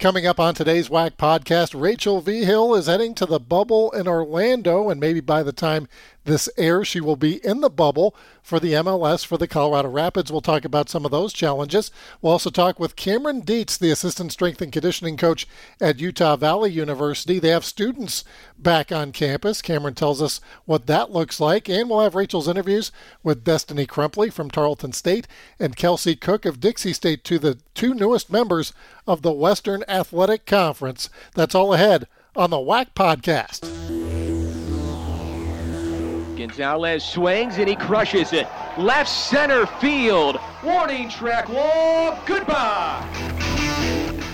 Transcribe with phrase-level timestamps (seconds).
[0.00, 4.88] Coming up on today's WAC podcast, Rachel Vigil is heading to the bubble in Orlando,
[4.88, 5.88] and maybe by the time
[6.24, 10.30] this airs, she will be in the bubble for the MLS for the Colorado Rapids.
[10.30, 11.90] We'll talk about some of those challenges.
[12.20, 15.48] We'll also talk with Cameron Dietz, the assistant strength and conditioning coach
[15.80, 17.38] at Utah Valley University.
[17.38, 18.22] They have students
[18.58, 19.62] back on campus.
[19.62, 24.32] Cameron tells us what that looks like, and we'll have Rachel's interviews with Destiny Crumpley
[24.32, 25.26] from Tarleton State
[25.58, 28.72] and Kelsey Cook of Dixie State, to the two newest members
[29.06, 31.08] of the Western Athletic Conference.
[31.34, 33.79] That's all ahead on the WAC podcast.
[36.40, 38.48] Gonzalez swings and he crushes it.
[38.78, 40.40] Left center field.
[40.64, 42.18] Warning track wall.
[42.24, 43.06] Goodbye.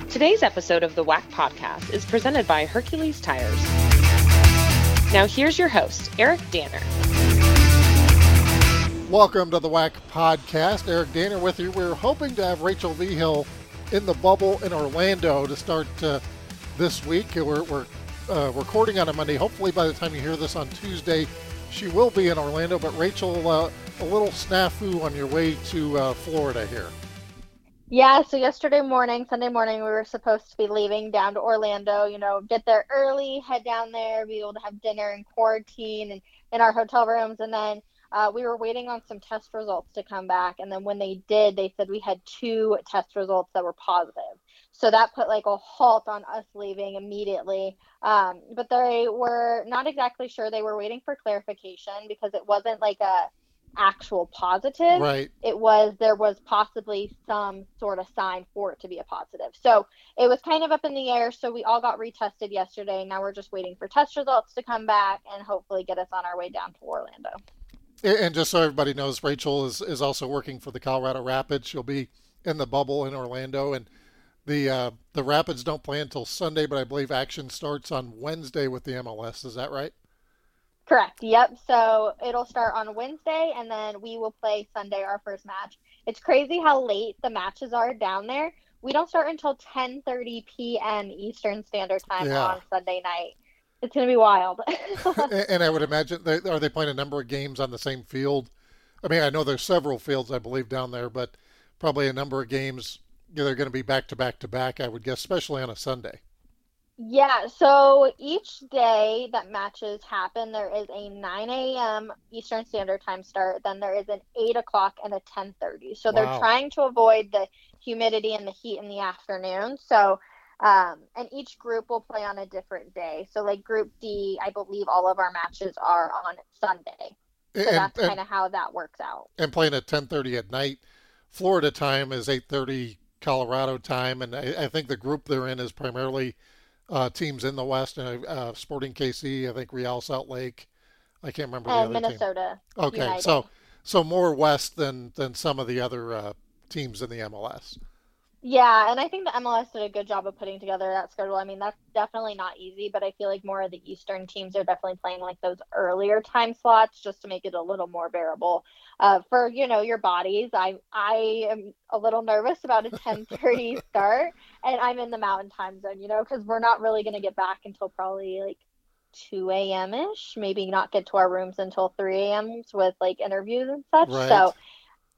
[0.09, 3.61] Today's episode of the WAC podcast is presented by Hercules Tires.
[5.12, 6.80] Now here's your host, Eric Danner.
[9.11, 10.88] Welcome to the WAC podcast.
[10.88, 11.73] Eric Danner with you.
[11.73, 13.48] We're hoping to have Rachel Vigil
[13.91, 16.20] in the bubble in Orlando to start uh,
[16.78, 17.34] this week.
[17.34, 17.86] We're, we're
[18.30, 19.34] uh, recording on a Monday.
[19.34, 21.27] Hopefully, by the time you hear this on Tuesday,
[21.70, 22.78] she will be in Orlando.
[22.78, 26.89] But Rachel, uh, a little snafu on your way to uh, Florida here.
[27.89, 32.06] Yeah, so yesterday morning, Sunday morning, we were supposed to be leaving down to Orlando,
[32.06, 36.11] you know, get there early, head down there, be able to have dinner and quarantine
[36.11, 36.20] and
[36.53, 37.39] in our hotel rooms.
[37.39, 40.56] And then uh, we were waiting on some test results to come back.
[40.58, 44.23] And then when they did, they said we had two test results that were positive.
[44.78, 47.77] So that put like a halt on us leaving immediately.
[48.02, 50.50] Um, but they were not exactly sure.
[50.50, 53.28] They were waiting for clarification because it wasn't like a
[53.78, 55.00] actual positive.
[55.00, 55.30] Right.
[55.42, 59.52] It was there was possibly some sort of sign for it to be a positive.
[59.60, 59.86] So
[60.18, 61.30] it was kind of up in the air.
[61.30, 63.05] So we all got retested yesterday.
[63.05, 66.24] Now we're just waiting for test results to come back and hopefully get us on
[66.24, 67.30] our way down to Orlando.
[68.05, 71.66] And just so everybody knows, Rachel is, is also working for the Colorado Rapids.
[71.66, 72.08] She'll be
[72.44, 73.88] in the bubble in Orlando, and
[74.47, 78.69] the uh, the Rapids don't play until Sunday, but I believe action starts on Wednesday
[78.69, 79.44] with the MLS.
[79.44, 79.92] Is that right?
[80.86, 81.22] Correct.
[81.22, 81.58] Yep.
[81.66, 85.79] So it'll start on Wednesday, and then we will play Sunday our first match.
[86.07, 88.52] It's crazy how late the matches are down there.
[88.83, 91.11] We don't start until 10:30 p.m.
[91.11, 92.46] Eastern Standard Time yeah.
[92.46, 93.33] on Sunday night.
[93.83, 94.61] It's going to be wild.
[95.48, 98.05] and I would imagine, they, are they playing a number of games on the same
[98.05, 98.51] field?
[99.05, 101.36] I mean, I know there's several fields, I believe, down there, but
[101.78, 103.01] probably a number of games.
[103.33, 105.77] They're going to be back to back to back, I would guess, especially on a
[105.77, 106.20] Sunday.
[106.98, 112.11] Yeah, so each day that matches happen, there is a 9 a.m.
[112.31, 113.63] Eastern Standard Time start.
[113.63, 115.95] Then there is an 8 o'clock and a 10:30.
[115.95, 116.14] So wow.
[116.14, 117.48] they're trying to avoid the
[117.85, 119.77] humidity and the heat in the afternoon.
[119.79, 120.19] So
[120.61, 123.29] um, and each group will play on a different day.
[123.31, 127.17] So, like Group D, I believe all of our matches are on Sunday.
[127.55, 129.29] So and, that's kind of how that works out.
[129.38, 130.79] And playing at 10:30 at night,
[131.29, 135.73] Florida time is 8:30 Colorado time, and I, I, think the group they're in is
[135.73, 136.37] primarily
[136.88, 140.69] uh, teams in the West, and uh, Sporting KC, I think Real Salt Lake.
[141.25, 142.61] I can't remember and the other Minnesota.
[142.76, 142.85] Team.
[142.85, 143.23] Okay, United.
[143.23, 143.47] so
[143.82, 146.32] so more West than than some of the other uh,
[146.69, 147.79] teams in the MLS.
[148.43, 151.35] Yeah, and I think the MLS did a good job of putting together that schedule.
[151.35, 154.55] I mean, that's definitely not easy, but I feel like more of the Eastern teams
[154.55, 158.08] are definitely playing like those earlier time slots just to make it a little more
[158.08, 158.64] bearable
[158.99, 160.50] uh, for you know your bodies.
[160.52, 164.32] I I am a little nervous about a 10:30 start,
[164.64, 167.20] and I'm in the Mountain Time Zone, you know, because we're not really going to
[167.20, 168.58] get back until probably like
[169.31, 169.94] 2 a.m.
[169.94, 170.34] ish.
[170.37, 172.62] Maybe not get to our rooms until 3 a.m.
[172.73, 174.08] with like interviews and such.
[174.08, 174.29] Right.
[174.29, 174.55] So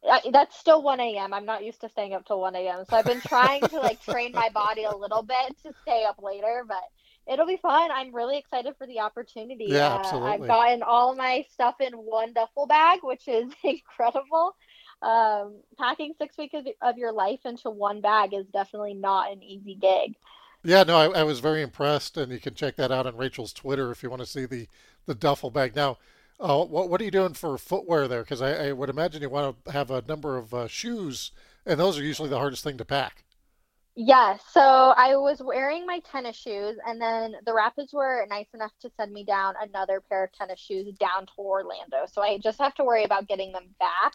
[0.08, 1.34] I, that's still 1 a.m.
[1.34, 2.84] I'm not used to staying up till 1 a.m.
[2.88, 6.16] So I've been trying to like train my body a little bit to stay up
[6.22, 6.82] later, but
[7.28, 7.90] it'll be fun.
[7.90, 9.66] I'm really excited for the opportunity.
[9.68, 10.30] Yeah, uh, absolutely.
[10.30, 14.56] I've gotten all my stuff in one duffel bag, which is incredible.
[15.00, 19.42] Um, packing six weeks of, of your life into one bag is definitely not an
[19.42, 20.16] easy gig.
[20.64, 23.52] Yeah, no, I, I was very impressed, and you can check that out on Rachel's
[23.52, 24.66] Twitter if you want to see the
[25.06, 25.76] the duffel bag.
[25.76, 25.98] Now,
[26.40, 28.22] uh, what what are you doing for footwear there?
[28.22, 31.30] Because I, I, would imagine you want to have a number of uh, shoes,
[31.64, 33.24] and those are usually the hardest thing to pack.
[34.00, 34.40] Yes.
[34.52, 38.90] So I was wearing my tennis shoes, and then the Rapids were nice enough to
[38.96, 42.06] send me down another pair of tennis shoes down to Orlando.
[42.08, 44.12] So I just have to worry about getting them back.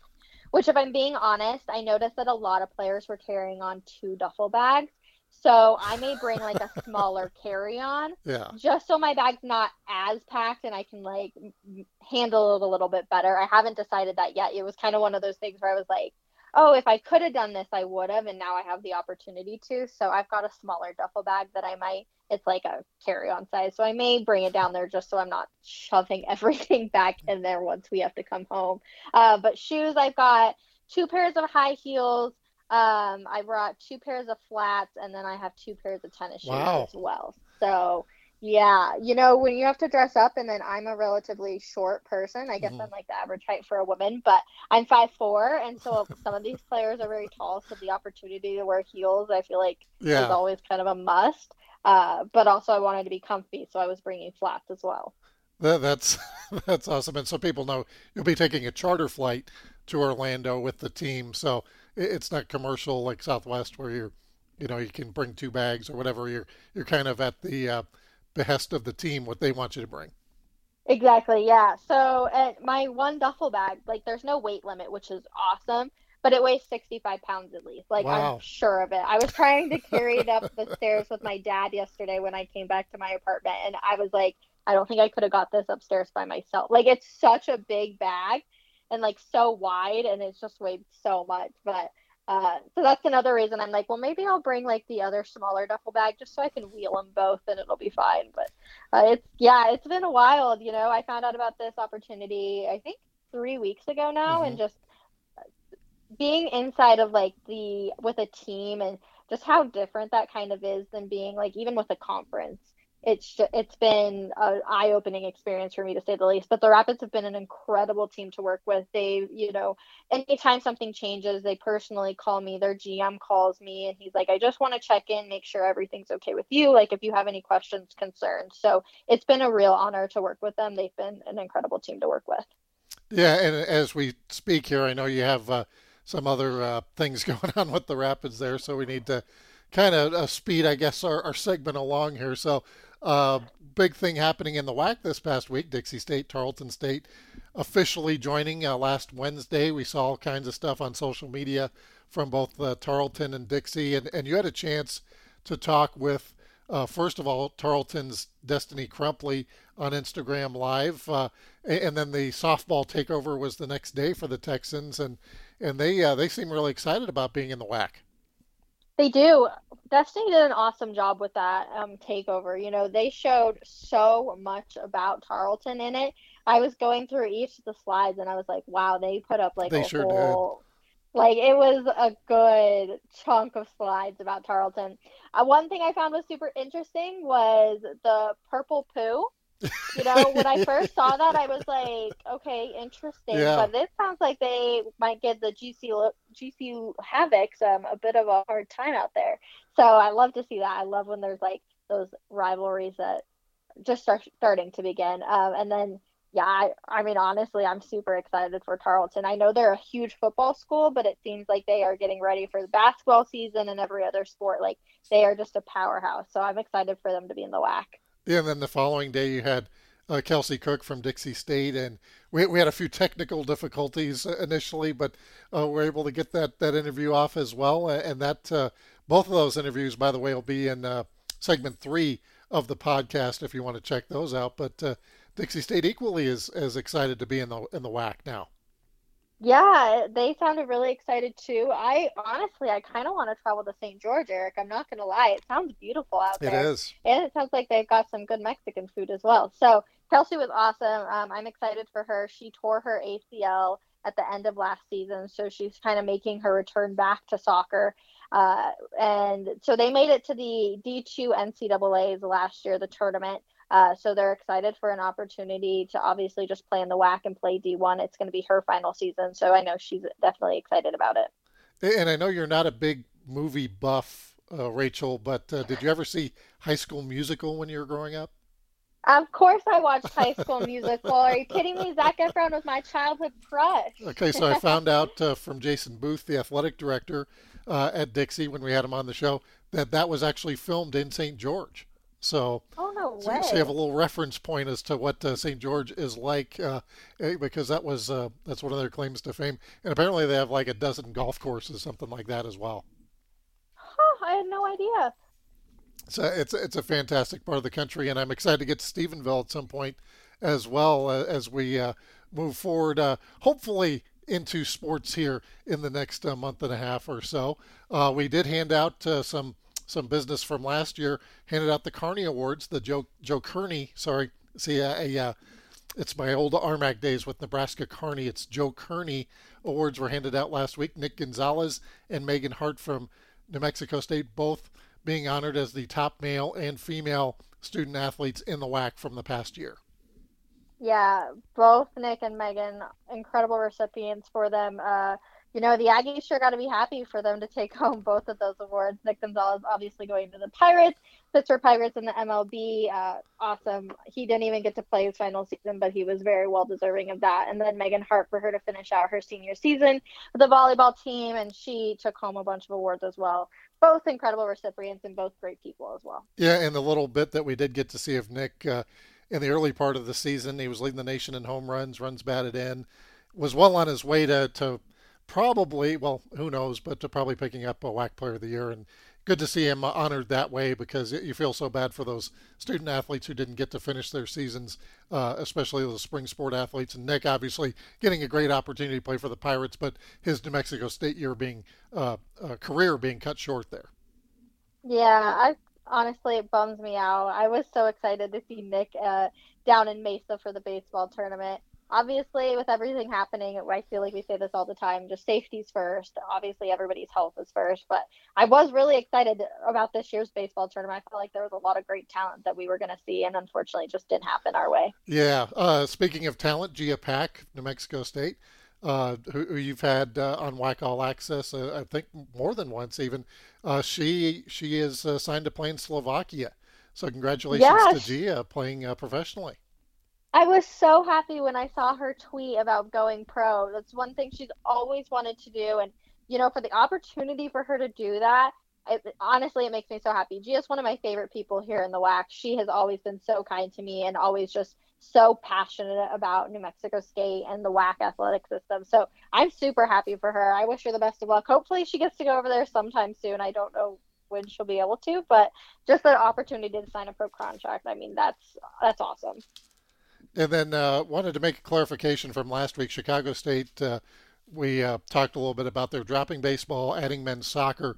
[0.51, 3.81] Which, if I'm being honest, I noticed that a lot of players were carrying on
[3.99, 4.89] two duffel bags.
[5.41, 8.11] So I may bring like a smaller carry on.
[8.23, 8.51] Yeah.
[8.55, 11.33] Just so my bag's not as packed and I can like
[12.09, 13.37] handle it a little bit better.
[13.37, 14.53] I haven't decided that yet.
[14.53, 16.13] It was kind of one of those things where I was like,
[16.53, 18.27] oh, if I could have done this, I would have.
[18.27, 19.87] And now I have the opportunity to.
[19.87, 23.47] So I've got a smaller duffel bag that I might, it's like a carry on
[23.49, 23.75] size.
[23.75, 27.41] So I may bring it down there just so I'm not shoving everything back in
[27.41, 28.79] there once we have to come home.
[29.13, 30.55] Uh, but shoes, I've got
[30.89, 32.33] two pairs of high heels
[32.69, 36.41] Um, I brought two pairs of flats, and then I have two pairs of tennis
[36.41, 36.81] shoes Wow.
[36.81, 37.35] as well.
[37.59, 38.05] So
[38.45, 42.03] yeah, you know when you have to dress up, and then I'm a relatively short
[42.05, 42.49] person.
[42.51, 42.83] I guess Mhm.
[42.83, 46.33] I'm like the average height for a woman, but I'm five four, and so some
[46.35, 47.63] of these players are very tall.
[47.69, 49.79] So the opportunity to wear heels, I feel like,
[50.13, 51.55] is always kind of a must.
[51.85, 55.13] Uh, but also I wanted to be comfy, so I was bringing flats as well.
[55.59, 56.17] that, that's
[56.65, 57.15] that's awesome.
[57.17, 59.49] And so people know you'll be taking a charter flight
[59.87, 61.63] to Orlando with the team, so
[61.95, 64.11] it- it's not commercial like Southwest where you're,
[64.59, 66.29] you know, you can bring two bags or whatever.
[66.29, 67.83] You're you're kind of at the uh,
[68.33, 70.11] behest of the team what they want you to bring.
[70.85, 71.75] Exactly, yeah.
[71.87, 71.95] So
[72.33, 75.91] uh, my one duffel bag, like there's no weight limit, which is awesome,
[76.21, 77.89] but it weighs 65 pounds at least.
[77.89, 78.35] Like Wow.
[78.35, 79.01] I'm sure of it.
[79.05, 82.45] I was trying to carry it up the stairs with my dad yesterday when I
[82.53, 84.35] came back to my apartment, and I was like,
[84.67, 86.69] I don't think I could have got this upstairs by myself.
[86.69, 88.41] Like it's such a big bag
[88.91, 91.51] and like so wide, and it's just weighed so much.
[91.63, 91.91] But
[92.27, 95.67] uh, so that's another reason I'm like, well, maybe I'll bring like the other smaller
[95.67, 98.31] duffel bag just so I can wheel them both, and it'll be fine.
[98.33, 98.49] But
[98.93, 100.59] uh, it's yeah, it's been a while.
[100.61, 102.97] You know, I found out about this opportunity I think
[103.31, 104.75] three weeks ago now, and just
[106.17, 108.97] being inside of like the with a team and
[109.29, 112.61] just how different that kind of is than being like even with a conference.
[113.05, 116.47] It's it's been an eye-opening experience for me to say the least.
[116.49, 118.85] But the Rapids have been an incredible team to work with.
[118.93, 119.75] They, you know,
[120.11, 122.57] anytime something changes, they personally call me.
[122.57, 125.65] Their GM calls me, and he's like, "I just want to check in, make sure
[125.65, 126.71] everything's okay with you.
[126.71, 130.37] Like if you have any questions, concerns." So it's been a real honor to work
[130.41, 130.75] with them.
[130.75, 132.45] They've been an incredible team to work with.
[133.11, 135.65] Yeah, and as we speak here, I know you have uh,
[136.05, 139.23] some other uh, things going on with the Rapids there, so we need to
[139.71, 142.35] kind of uh, speed, I guess, our, our segment along here.
[142.35, 142.63] So,
[143.03, 143.39] uh,
[143.75, 147.07] big thing happening in the WAC this past week: Dixie State, Tarleton State,
[147.55, 149.71] officially joining uh, last Wednesday.
[149.71, 151.71] We saw all kinds of stuff on social media
[152.09, 155.01] from both uh, Tarleton and Dixie, and, and you had a chance
[155.45, 156.33] to talk with.
[156.69, 159.45] Uh, first of all, Tarleton's Destiny Crumpley
[159.77, 161.29] on Instagram Live, uh,
[161.65, 165.17] and then the softball takeover was the next day for the Texans, and
[165.59, 167.89] and they uh, they seem really excited about being in the WAC.
[168.97, 169.47] They do.
[169.89, 172.61] Destiny did an awesome job with that um, takeover.
[172.61, 176.13] You know, they showed so much about Tarleton in it.
[176.45, 179.39] I was going through each of the slides and I was like, wow, they put
[179.39, 180.11] up like They a sure did.
[180.11, 180.63] whole,
[181.13, 184.97] like it was a good chunk of slides about Tarleton.
[185.33, 189.25] Uh, one thing I found was super interesting was the purple poo.
[189.61, 193.37] You know, when I first saw that, I was like, okay, interesting.
[193.37, 193.55] Yeah.
[193.55, 198.15] But this sounds like they might give the GC lo- GC Havocs um, a bit
[198.15, 199.39] of a hard time out there.
[199.75, 200.77] So I love to see that.
[200.79, 203.21] I love when there's like those rivalries that
[203.85, 205.23] just start starting to begin.
[205.23, 205.99] Um, and then,
[206.31, 209.25] yeah, I, I mean, honestly, I'm super excited for Tarleton.
[209.25, 212.47] I know they're a huge football school, but it seems like they are getting ready
[212.47, 214.61] for the basketball season and every other sport.
[214.61, 214.77] Like
[215.09, 216.25] they are just a powerhouse.
[216.31, 217.85] So I'm excited for them to be in the WAC.
[218.25, 219.67] And then the following day you had
[220.09, 221.99] uh, Kelsey Cook from Dixie State, and
[222.31, 225.15] we, we had a few technical difficulties uh, initially, but
[225.55, 227.89] uh, we're able to get that, that interview off as well.
[227.89, 228.69] And that uh,
[229.07, 231.03] both of those interviews, by the way, will be in uh,
[231.39, 234.55] segment three of the podcast if you want to check those out.
[234.57, 234.95] But uh,
[235.35, 238.49] Dixie State equally is as excited to be in the in the WAC now.
[239.43, 241.69] Yeah, they sounded really excited too.
[241.71, 244.01] I honestly, I kind of want to travel to St.
[244.01, 244.53] George, Eric.
[244.57, 245.35] I'm not going to lie.
[245.37, 246.71] It sounds beautiful out It there.
[246.71, 246.93] is.
[247.03, 249.51] And it sounds like they've got some good Mexican food as well.
[249.59, 251.07] So Kelsey was awesome.
[251.07, 252.29] Um, I'm excited for her.
[252.31, 256.41] She tore her ACL at the end of last season, so she's kind of making
[256.41, 257.95] her return back to soccer.
[258.31, 263.41] Uh, and so they made it to the D2 NCAA's last year, the tournament.
[263.73, 267.35] Uh, so they're excited for an opportunity to obviously just play in the WAC and
[267.35, 267.99] play D1.
[268.03, 271.97] It's going to be her final season, so I know she's definitely excited about it.
[271.97, 275.89] And I know you're not a big movie buff, uh, Rachel, but uh, did you
[275.89, 278.29] ever see High School Musical when you were growing up?
[279.05, 281.11] Of course, I watched High School Musical.
[281.11, 281.95] Are you kidding me?
[281.95, 283.95] Zac Efron was my childhood crush.
[284.05, 287.27] Okay, so I found out uh, from Jason Booth, the athletic director
[287.65, 290.93] uh, at Dixie, when we had him on the show, that that was actually filmed
[290.93, 291.37] in St.
[291.37, 291.87] George.
[292.23, 295.35] So, Oh no so, so you have a little reference point as to what uh,
[295.35, 295.59] St.
[295.59, 296.79] George is like, uh,
[297.19, 299.59] eh, because that was uh, that's one of their claims to fame.
[299.83, 302.85] And apparently, they have like a dozen golf courses, something like that as well.
[303.75, 305.13] Huh, I had no idea.
[306.07, 308.85] So it's it's a fantastic part of the country, and I'm excited to get to
[308.85, 309.97] Stephenville at some point
[310.41, 311.93] as well uh, as we uh,
[312.31, 312.99] move forward.
[312.99, 317.57] Uh, hopefully into sports here in the next uh, month and a half or so.
[317.91, 321.19] Uh, we did hand out uh, some some business from last year.
[321.47, 323.91] Handed out the Carney Awards, the Joe Joe Kearney.
[323.95, 325.33] Sorry, see, uh, a, uh,
[325.95, 328.27] it's my old RMAC days with Nebraska Kearney.
[328.27, 329.27] It's Joe Kearney
[329.63, 330.97] awards were handed out last week.
[330.97, 333.09] Nick Gonzalez and Megan Hart from
[333.51, 334.69] New Mexico State both
[335.05, 339.23] being honored as the top male and female student athletes in the WAC from the
[339.23, 339.77] past year.
[340.79, 342.81] Yeah, both Nick and Megan,
[343.13, 344.81] incredible recipients for them.
[344.83, 345.15] Uh,
[345.53, 348.27] you know, the Aggies sure got to be happy for them to take home both
[348.27, 348.97] of those awards.
[349.05, 350.99] Nick Gonzalez obviously going to the Pirates,
[351.31, 352.91] Pittsburgh Pirates in the MLB.
[352.91, 353.91] Uh, awesome.
[354.05, 357.11] He didn't even get to play his final season, but he was very well deserving
[357.11, 357.47] of that.
[357.49, 360.01] And then Megan Hart for her to finish out her senior season
[360.33, 363.49] with the volleyball team, and she took home a bunch of awards as well.
[363.79, 366.25] Both incredible recipients and both great people as well.
[366.37, 368.83] Yeah, and the little bit that we did get to see of Nick uh,
[369.29, 371.99] in the early part of the season, he was leading the nation in home runs,
[371.99, 372.85] runs batted in,
[373.35, 374.79] was well on his way to, to
[375.27, 378.69] probably, well, who knows, but to probably picking up a WAC Player of the Year.
[378.69, 378.85] And
[379.25, 382.89] good to see him honored that way because you feel so bad for those student
[382.89, 384.77] athletes who didn't get to finish their seasons,
[385.11, 386.95] uh, especially the spring sport athletes.
[386.95, 390.51] And Nick, obviously, getting a great opportunity to play for the Pirates, but his New
[390.51, 391.63] Mexico State year being
[391.93, 393.89] uh, uh, career being cut short there.
[394.83, 395.05] Yeah,
[395.37, 395.55] I
[395.87, 397.27] honestly it bums me out.
[397.27, 399.29] I was so excited to see Nick uh,
[399.65, 401.61] down in Mesa for the baseball tournament
[401.93, 405.69] obviously with everything happening i feel like we say this all the time just safety's
[405.71, 408.01] first obviously everybody's health is first but
[408.35, 411.57] i was really excited about this year's baseball tournament i felt like there was a
[411.57, 414.55] lot of great talent that we were going to see and unfortunately just didn't happen
[414.55, 418.37] our way yeah uh, speaking of talent gia pack new mexico state
[418.81, 422.69] uh, who, who, you've had uh, on WAC All Access, uh, I think more than
[422.69, 423.23] once even.
[423.63, 426.51] Uh, she she is uh, signed to play in Slovakia,
[426.93, 429.55] so congratulations to Gia playing professionally.
[430.33, 433.71] I was so happy when I saw her tweet about going pro.
[433.71, 435.79] That's one thing she's always wanted to do.
[435.79, 435.91] And,
[436.27, 438.51] you know, for the opportunity for her to do that,
[438.89, 440.41] it, honestly, it makes me so happy.
[440.41, 442.25] Gia's one of my favorite people here in the WAC.
[442.29, 446.59] She has always been so kind to me and always just so passionate about New
[446.61, 448.83] Mexico State and the WAC athletic system.
[448.85, 450.53] So I'm super happy for her.
[450.53, 451.45] I wish her the best of luck.
[451.47, 453.39] Hopefully, she gets to go over there sometime soon.
[453.39, 453.99] I don't know
[454.29, 455.51] when she'll be able to, but
[455.85, 457.85] just the opportunity to sign a pro contract.
[457.85, 459.37] I mean, that's that's awesome.
[460.35, 462.89] And then uh, wanted to make a clarification from last week.
[462.89, 463.99] Chicago State, uh,
[464.51, 467.97] we uh, talked a little bit about their dropping baseball, adding men's soccer.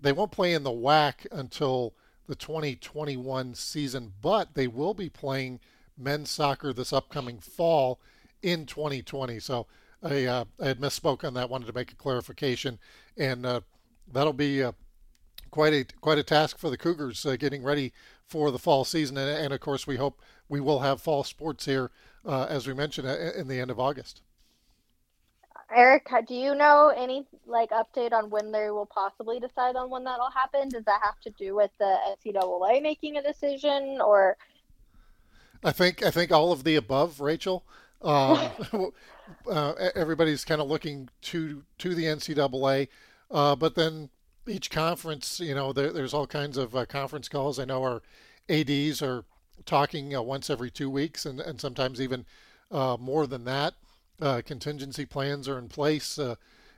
[0.00, 1.94] They won't play in the WAC until
[2.26, 5.60] the 2021 season, but they will be playing
[5.98, 8.00] men's soccer this upcoming fall
[8.42, 9.38] in 2020.
[9.38, 9.66] So
[10.02, 11.50] I, uh, I had misspoke on that.
[11.50, 12.78] Wanted to make a clarification,
[13.16, 13.60] and uh,
[14.10, 14.72] that'll be uh,
[15.50, 17.92] quite a quite a task for the Cougars getting ready
[18.26, 19.16] for the fall season.
[19.16, 21.90] And, and, of course, we hope we will have fall sports here,
[22.24, 24.22] uh, as we mentioned, in the end of August.
[25.74, 30.04] Eric, do you know any like update on when they will possibly decide on when
[30.04, 30.68] that'll happen?
[30.68, 34.36] Does that have to do with the NCAA making a decision, or?
[35.64, 37.64] I think I think all of the above, Rachel.
[38.00, 38.50] Um,
[39.50, 42.86] uh, everybody's kind of looking to to the NCAA,
[43.32, 44.10] uh, but then
[44.46, 47.58] each conference, you know, there, there's all kinds of uh, conference calls.
[47.58, 48.02] I know our
[48.48, 49.24] ads are
[49.64, 52.24] talking uh, once every two weeks, and, and sometimes even
[52.70, 53.74] uh, more than that.
[54.20, 56.18] Uh, contingency plans are in place.
[56.18, 56.36] Uh,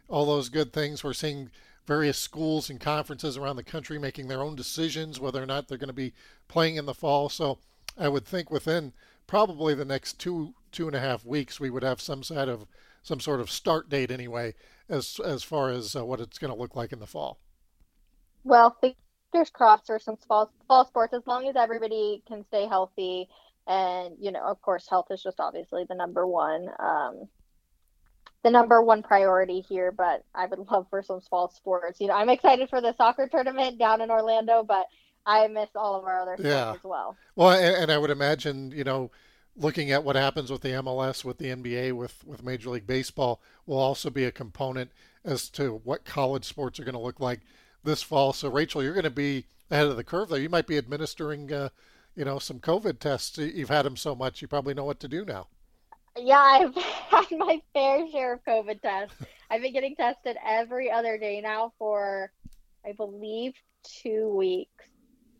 [0.08, 1.04] all those good things.
[1.04, 1.50] We're seeing
[1.86, 5.78] various schools and conferences around the country making their own decisions whether or not they're
[5.78, 6.12] going to be
[6.46, 7.28] playing in the fall.
[7.28, 7.58] So
[7.96, 8.92] I would think within
[9.26, 12.66] probably the next two two and a half weeks we would have some sort of
[13.02, 14.54] some sort of start date anyway
[14.88, 17.38] as as far as uh, what it's going to look like in the fall.
[18.44, 23.28] Well, fingers crossed for some fall, fall sports as long as everybody can stay healthy.
[23.66, 26.68] And, you know, of course, health is just obviously the number one.
[26.78, 27.28] Um,
[28.44, 32.00] the number one priority here, but I would love for some fall sports.
[32.00, 34.86] You know, I'm excited for the soccer tournament down in Orlando, but
[35.26, 36.72] I miss all of our other sports yeah.
[36.72, 37.16] as well.
[37.36, 39.10] Well, and, and, I would imagine, you know,
[39.56, 43.42] looking at what happens with the MLS, with the NBA, with with Major League Baseball,
[43.66, 44.92] will also be a component
[45.24, 47.40] as to what college sports are going to look like
[47.88, 48.32] this fall.
[48.32, 50.38] So, Rachel, you're going to be ahead of the curve there.
[50.38, 51.70] You might be administering, uh,
[52.14, 53.38] you know, some COVID tests.
[53.38, 55.48] You've had them so much, you probably know what to do now.
[56.16, 56.74] Yeah, I've
[57.10, 59.14] had my fair share of COVID tests.
[59.50, 62.30] I've been getting tested every other day now for,
[62.86, 64.84] I believe, two weeks.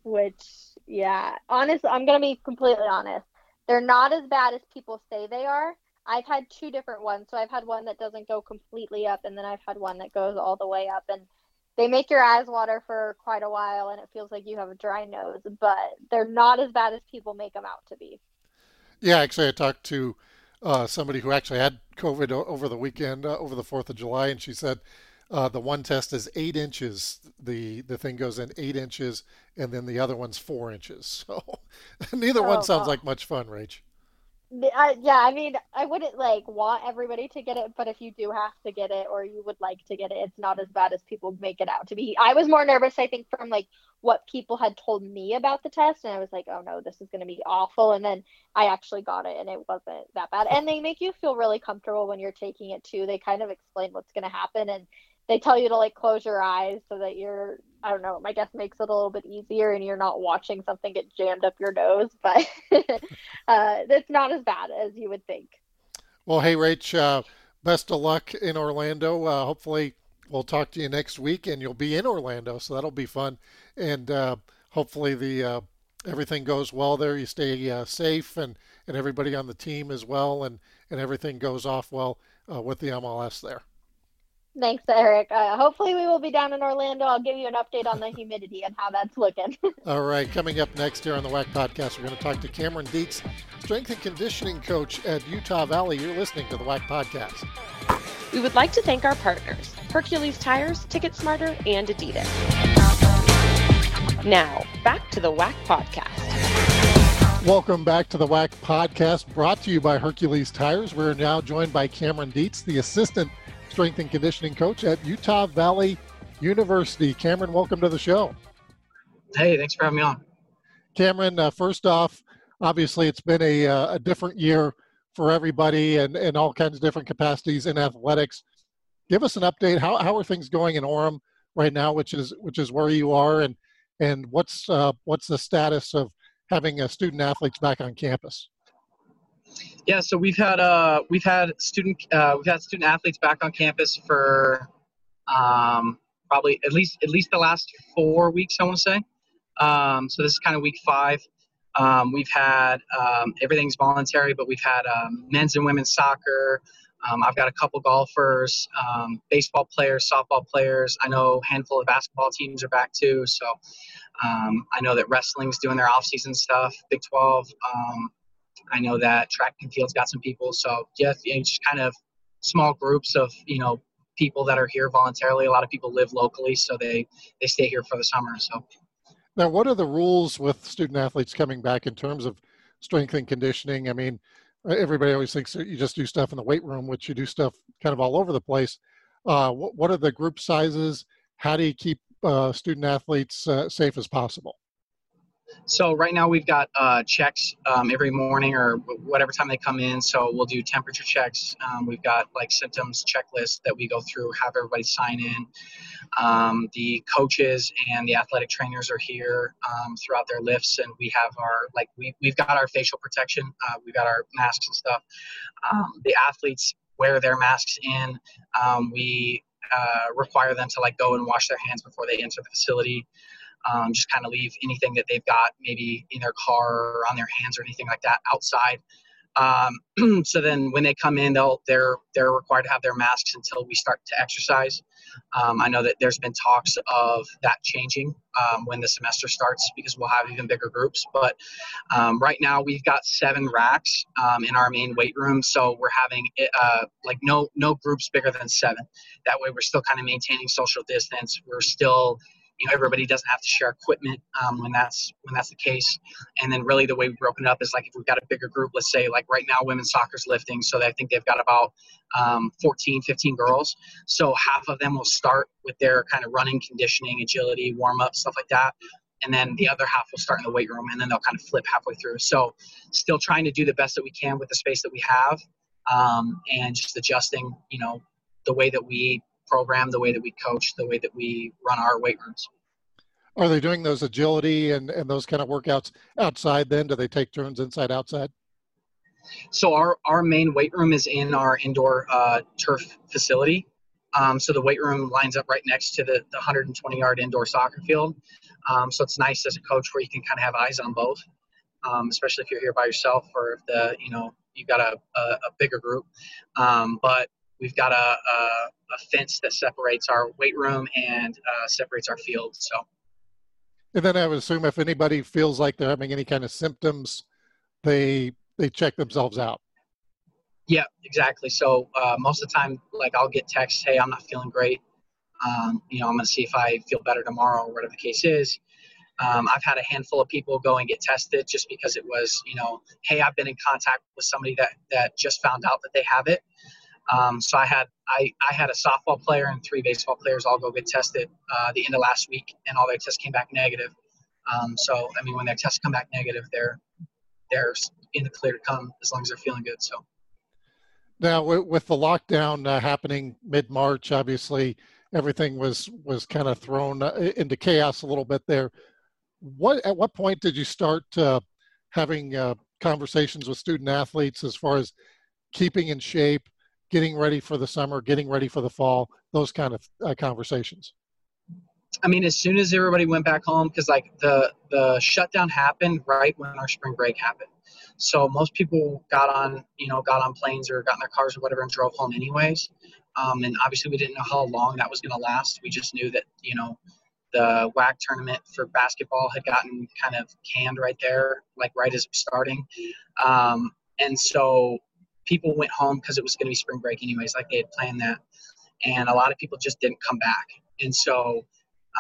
[0.05, 0.43] Which,
[0.87, 3.27] yeah, honestly, I'm going to be completely honest.
[3.67, 5.75] They're not as bad as people say they are.
[6.07, 7.27] I've had two different ones.
[7.31, 10.15] So I've had one that doesn't go completely up, and then I've had one that
[10.15, 11.05] goes all the way up.
[11.11, 11.23] And
[11.79, 14.69] they make your eyes water for quite a while and it feels like you have
[14.69, 15.79] a dry nose, but
[16.11, 18.21] they're not as bad as people make them out to be.
[19.01, 20.17] Yeah, actually, I talked to
[20.61, 24.27] uh, somebody who actually had COVID over the weekend, uh, over the 4th of July,
[24.27, 24.81] and she said
[25.31, 27.21] uh, the one test is eight inches.
[27.39, 29.23] The the thing goes in eight inches,
[29.57, 31.25] and then the other one's four inches.
[32.11, 33.81] So neither oh, one sounds like much fun, Rach.
[34.51, 38.13] I, yeah, I mean, I wouldn't like want everybody to get it, but if you
[38.13, 40.69] do have to get it or you would like to get it, it's not as
[40.69, 42.17] bad as people make it out to be.
[42.19, 43.67] I was more nervous, I think, from like
[44.01, 46.99] what people had told me about the test, and I was like, oh no, this
[47.01, 47.93] is going to be awful.
[47.93, 48.25] And then
[48.55, 50.47] I actually got it, and it wasn't that bad.
[50.51, 53.05] And they make you feel really comfortable when you're taking it too.
[53.05, 54.87] They kind of explain what's going to happen, and
[55.29, 58.33] they tell you to like close your eyes so that you're I don't know, my
[58.33, 61.55] guess makes it a little bit easier and you're not watching something get jammed up
[61.61, 65.49] your nose, but uh, it's not as bad as you would think.
[66.27, 67.23] Well, hey, Rach, uh,
[67.63, 69.25] best of luck in Orlando.
[69.25, 69.95] Uh, hopefully,
[70.29, 73.39] we'll talk to you next week and you'll be in Orlando, so that'll be fun.
[73.77, 74.37] And uh,
[74.71, 75.61] hopefully, the uh,
[76.05, 77.17] everything goes well there.
[77.17, 78.59] You stay uh, safe and,
[78.89, 80.59] and everybody on the team as well, and,
[80.91, 82.19] and everything goes off well
[82.49, 83.63] with the MLS there.
[84.61, 85.29] Thanks, Eric.
[85.31, 87.05] Uh, hopefully, we will be down in Orlando.
[87.05, 89.57] I'll give you an update on the humidity and how that's looking.
[89.87, 90.31] All right.
[90.31, 93.23] Coming up next here on the WAC podcast, we're going to talk to Cameron Dietz,
[93.61, 95.99] strength and conditioning coach at Utah Valley.
[95.99, 97.47] You're listening to the WAC podcast.
[98.33, 102.29] We would like to thank our partners Hercules Tires, TicketSmarter, and Adidas.
[104.25, 107.47] Now, back to the WAC podcast.
[107.47, 110.95] Welcome back to the WAC podcast brought to you by Hercules Tires.
[110.95, 113.31] We're now joined by Cameron Dietz, the assistant
[113.79, 115.97] strength and conditioning coach at Utah Valley
[116.41, 117.15] University.
[117.15, 118.35] Cameron, welcome to the show.
[119.37, 120.21] Hey, thanks for having me on.
[120.97, 122.21] Cameron, uh, first off,
[122.61, 124.75] obviously it's been a, uh, a different year
[125.15, 128.43] for everybody and, and all kinds of different capacities in athletics.
[129.09, 129.79] Give us an update.
[129.79, 131.21] How, how are things going in Orem
[131.55, 133.55] right now, which is which is where you are, and
[134.01, 136.11] and what's uh, what's the status of
[136.51, 138.49] having uh, student athletes back on campus?
[139.87, 143.53] Yeah, so we've had uh, we've had student uh, we've had student athletes back on
[143.53, 144.69] campus for
[145.27, 145.99] um,
[146.31, 148.57] probably at least at least the last four weeks.
[148.61, 149.01] I want to say.
[149.59, 151.21] Um, so this is kind of week five.
[151.79, 156.61] Um, we've had um, everything's voluntary, but we've had um, men's and women's soccer.
[157.09, 160.99] Um, I've got a couple golfers, um, baseball players, softball players.
[161.01, 163.25] I know a handful of basketball teams are back too.
[163.27, 163.47] So
[164.25, 166.75] um, I know that wrestling's doing their off-season stuff.
[166.91, 167.49] Big 12.
[168.73, 170.53] I know that track and field's got some people.
[170.53, 171.95] So yeah, just kind of
[172.41, 173.81] small groups of you know
[174.17, 175.47] people that are here voluntarily.
[175.47, 177.07] A lot of people live locally, so they
[177.41, 178.39] they stay here for the summer.
[178.39, 178.65] So
[179.37, 182.41] now, what are the rules with student athletes coming back in terms of
[182.81, 183.89] strength and conditioning?
[183.89, 184.19] I mean,
[184.69, 187.25] everybody always thinks that you just do stuff in the weight room, which you do
[187.25, 188.79] stuff kind of all over the place.
[189.25, 191.05] Uh, what, what, are the group sizes?
[191.37, 194.57] How do you keep uh, student athletes uh, safe as possible?
[195.67, 199.81] So right now we've got uh, checks um, every morning or whatever time they come
[199.81, 200.01] in.
[200.01, 201.55] So we'll do temperature checks.
[201.67, 205.47] Um, we've got like symptoms checklist that we go through, have everybody sign in.
[206.19, 211.13] Um, the coaches and the athletic trainers are here um, throughout their lifts, and we
[211.15, 213.45] have our like we we've got our facial protection.
[213.69, 215.03] Uh, we've got our masks and stuff.
[215.71, 218.19] Um, the athletes wear their masks in.
[218.61, 219.45] Um, we
[219.77, 223.07] uh, require them to like go and wash their hands before they enter the facility
[223.73, 227.17] um, just kind of leave anything that they've got maybe in their car or on
[227.17, 228.81] their hands or anything like that outside.
[229.39, 229.79] Um,
[230.25, 233.65] so then when they come in, they'll they're they're required to have their masks until
[233.67, 234.83] we start to exercise.
[235.41, 239.71] Um, I know that there's been talks of that changing um, when the semester starts
[239.77, 241.05] because we'll have even bigger groups.
[241.13, 241.37] But
[241.95, 245.89] um, right now we've got seven racks um, in our main weight room, so we're
[246.03, 246.27] having
[246.61, 248.85] uh, like no no groups bigger than seven.
[249.27, 251.41] That way we're still kind of maintaining social distance.
[251.47, 252.19] We're still
[252.59, 255.99] you know everybody doesn't have to share equipment um, when that's when that's the case.
[256.43, 258.27] And then really the way we've broken it up is like if we've got a
[258.29, 261.41] bigger group let's say like right now women's soccer's lifting so i think they've got
[261.41, 261.73] about
[262.19, 263.77] um, 14 15 girls.
[264.07, 268.15] So half of them will start with their kind of running conditioning agility warm up
[268.15, 268.73] stuff like that.
[269.25, 271.35] And then the other half will start in the weight room and then they'll kind
[271.35, 272.19] of flip halfway through.
[272.19, 272.55] So
[272.93, 275.39] still trying to do the best that we can with the space that we have
[275.93, 278.01] um, and just adjusting you know
[278.47, 281.79] the way that we program, the way that we coach, the way that we run
[281.79, 282.49] our weight rooms.
[283.37, 286.89] Are they doing those agility and, and those kind of workouts outside then?
[286.89, 288.31] Do they take turns inside outside?
[289.51, 293.67] So our, our main weight room is in our indoor uh, turf facility.
[294.19, 297.47] Um, so the weight room lines up right next to the, the 120 yard indoor
[297.47, 298.17] soccer field.
[298.69, 300.93] Um, so it's nice as a coach where you can kind of have eyes on
[300.93, 301.23] both,
[301.89, 304.97] um, especially if you're here by yourself or if the you know you've got a,
[305.17, 306.07] a, a bigger group.
[306.57, 307.29] Um, but
[307.61, 308.39] we've got a, a,
[308.95, 312.55] a, fence that separates our weight room and uh, separates our field.
[312.59, 312.77] So.
[313.95, 317.25] And then I would assume if anybody feels like they're having any kind of symptoms,
[317.83, 319.61] they they check themselves out.
[320.67, 321.49] Yeah, exactly.
[321.49, 324.81] So uh, most of the time, like I'll get texts, "Hey, I'm not feeling great.
[325.47, 328.25] Um, you know, I'm gonna see if I feel better tomorrow, or whatever the case
[328.25, 328.59] is."
[329.21, 332.41] Um, I've had a handful of people go and get tested just because it was,
[332.47, 335.91] you know, hey, I've been in contact with somebody that that just found out that
[335.95, 336.43] they have it.
[337.11, 340.59] Um, so I had I, I had a softball player and three baseball players all
[340.59, 343.49] go get tested uh, the end of last week, and all their tests came back
[343.53, 343.91] negative.
[344.53, 346.79] Um, so I mean, when their tests come back negative, they're
[347.51, 347.75] they're
[348.15, 349.83] in the clear to come as long as they're feeling good.
[349.83, 350.05] So
[351.21, 354.77] now with the lockdown uh, happening mid March, obviously
[355.15, 358.71] everything was was kind of thrown uh, into chaos a little bit there.
[359.41, 361.41] What at what point did you start uh,
[361.91, 364.93] having uh, conversations with student athletes as far as
[365.53, 366.49] keeping in shape,
[366.91, 370.95] getting ready for the summer, getting ready for the fall, those kind of uh, conversations?
[372.03, 376.03] I mean, as soon as everybody went back home, because like the the shutdown happened
[376.07, 377.51] right when our spring break happened,
[377.97, 381.37] so most people got on you know got on planes or got in their cars
[381.37, 382.69] or whatever and drove home anyways.
[383.17, 385.61] Um, and obviously, we didn't know how long that was going to last.
[385.63, 386.79] We just knew that you know
[387.33, 392.05] the WAC tournament for basketball had gotten kind of canned right there, like right as
[392.05, 392.65] it was starting.
[393.23, 394.79] Um, and so
[395.29, 397.71] people went home because it was going to be spring break anyways, like they had
[397.73, 398.19] planned that.
[398.85, 400.47] And a lot of people just didn't come back.
[400.81, 401.45] And so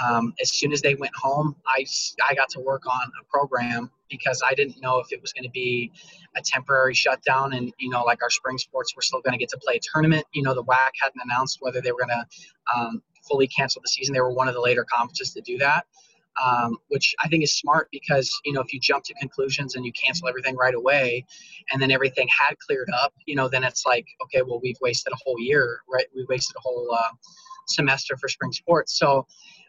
[0.02, 1.84] um, as soon as they went home, I,
[2.28, 5.44] I got to work on a program because I didn't know if it was going
[5.44, 5.90] to be
[6.36, 9.48] a temporary shutdown and, you know, like our spring sports were still going to get
[9.50, 10.24] to play a tournament.
[10.32, 12.26] You know, the WAC hadn't announced whether they were going to
[12.74, 14.14] um, fully cancel the season.
[14.14, 15.86] They were one of the later conferences to do that
[16.42, 19.84] um, which I think is smart because you know if you jump to conclusions and
[19.84, 21.24] you cancel everything right away,
[21.72, 25.12] and then everything had cleared up, you know, then it's like okay, well we've wasted
[25.12, 26.06] a whole year, right?
[26.14, 27.12] We wasted a whole uh,
[27.66, 29.26] semester for spring sports, so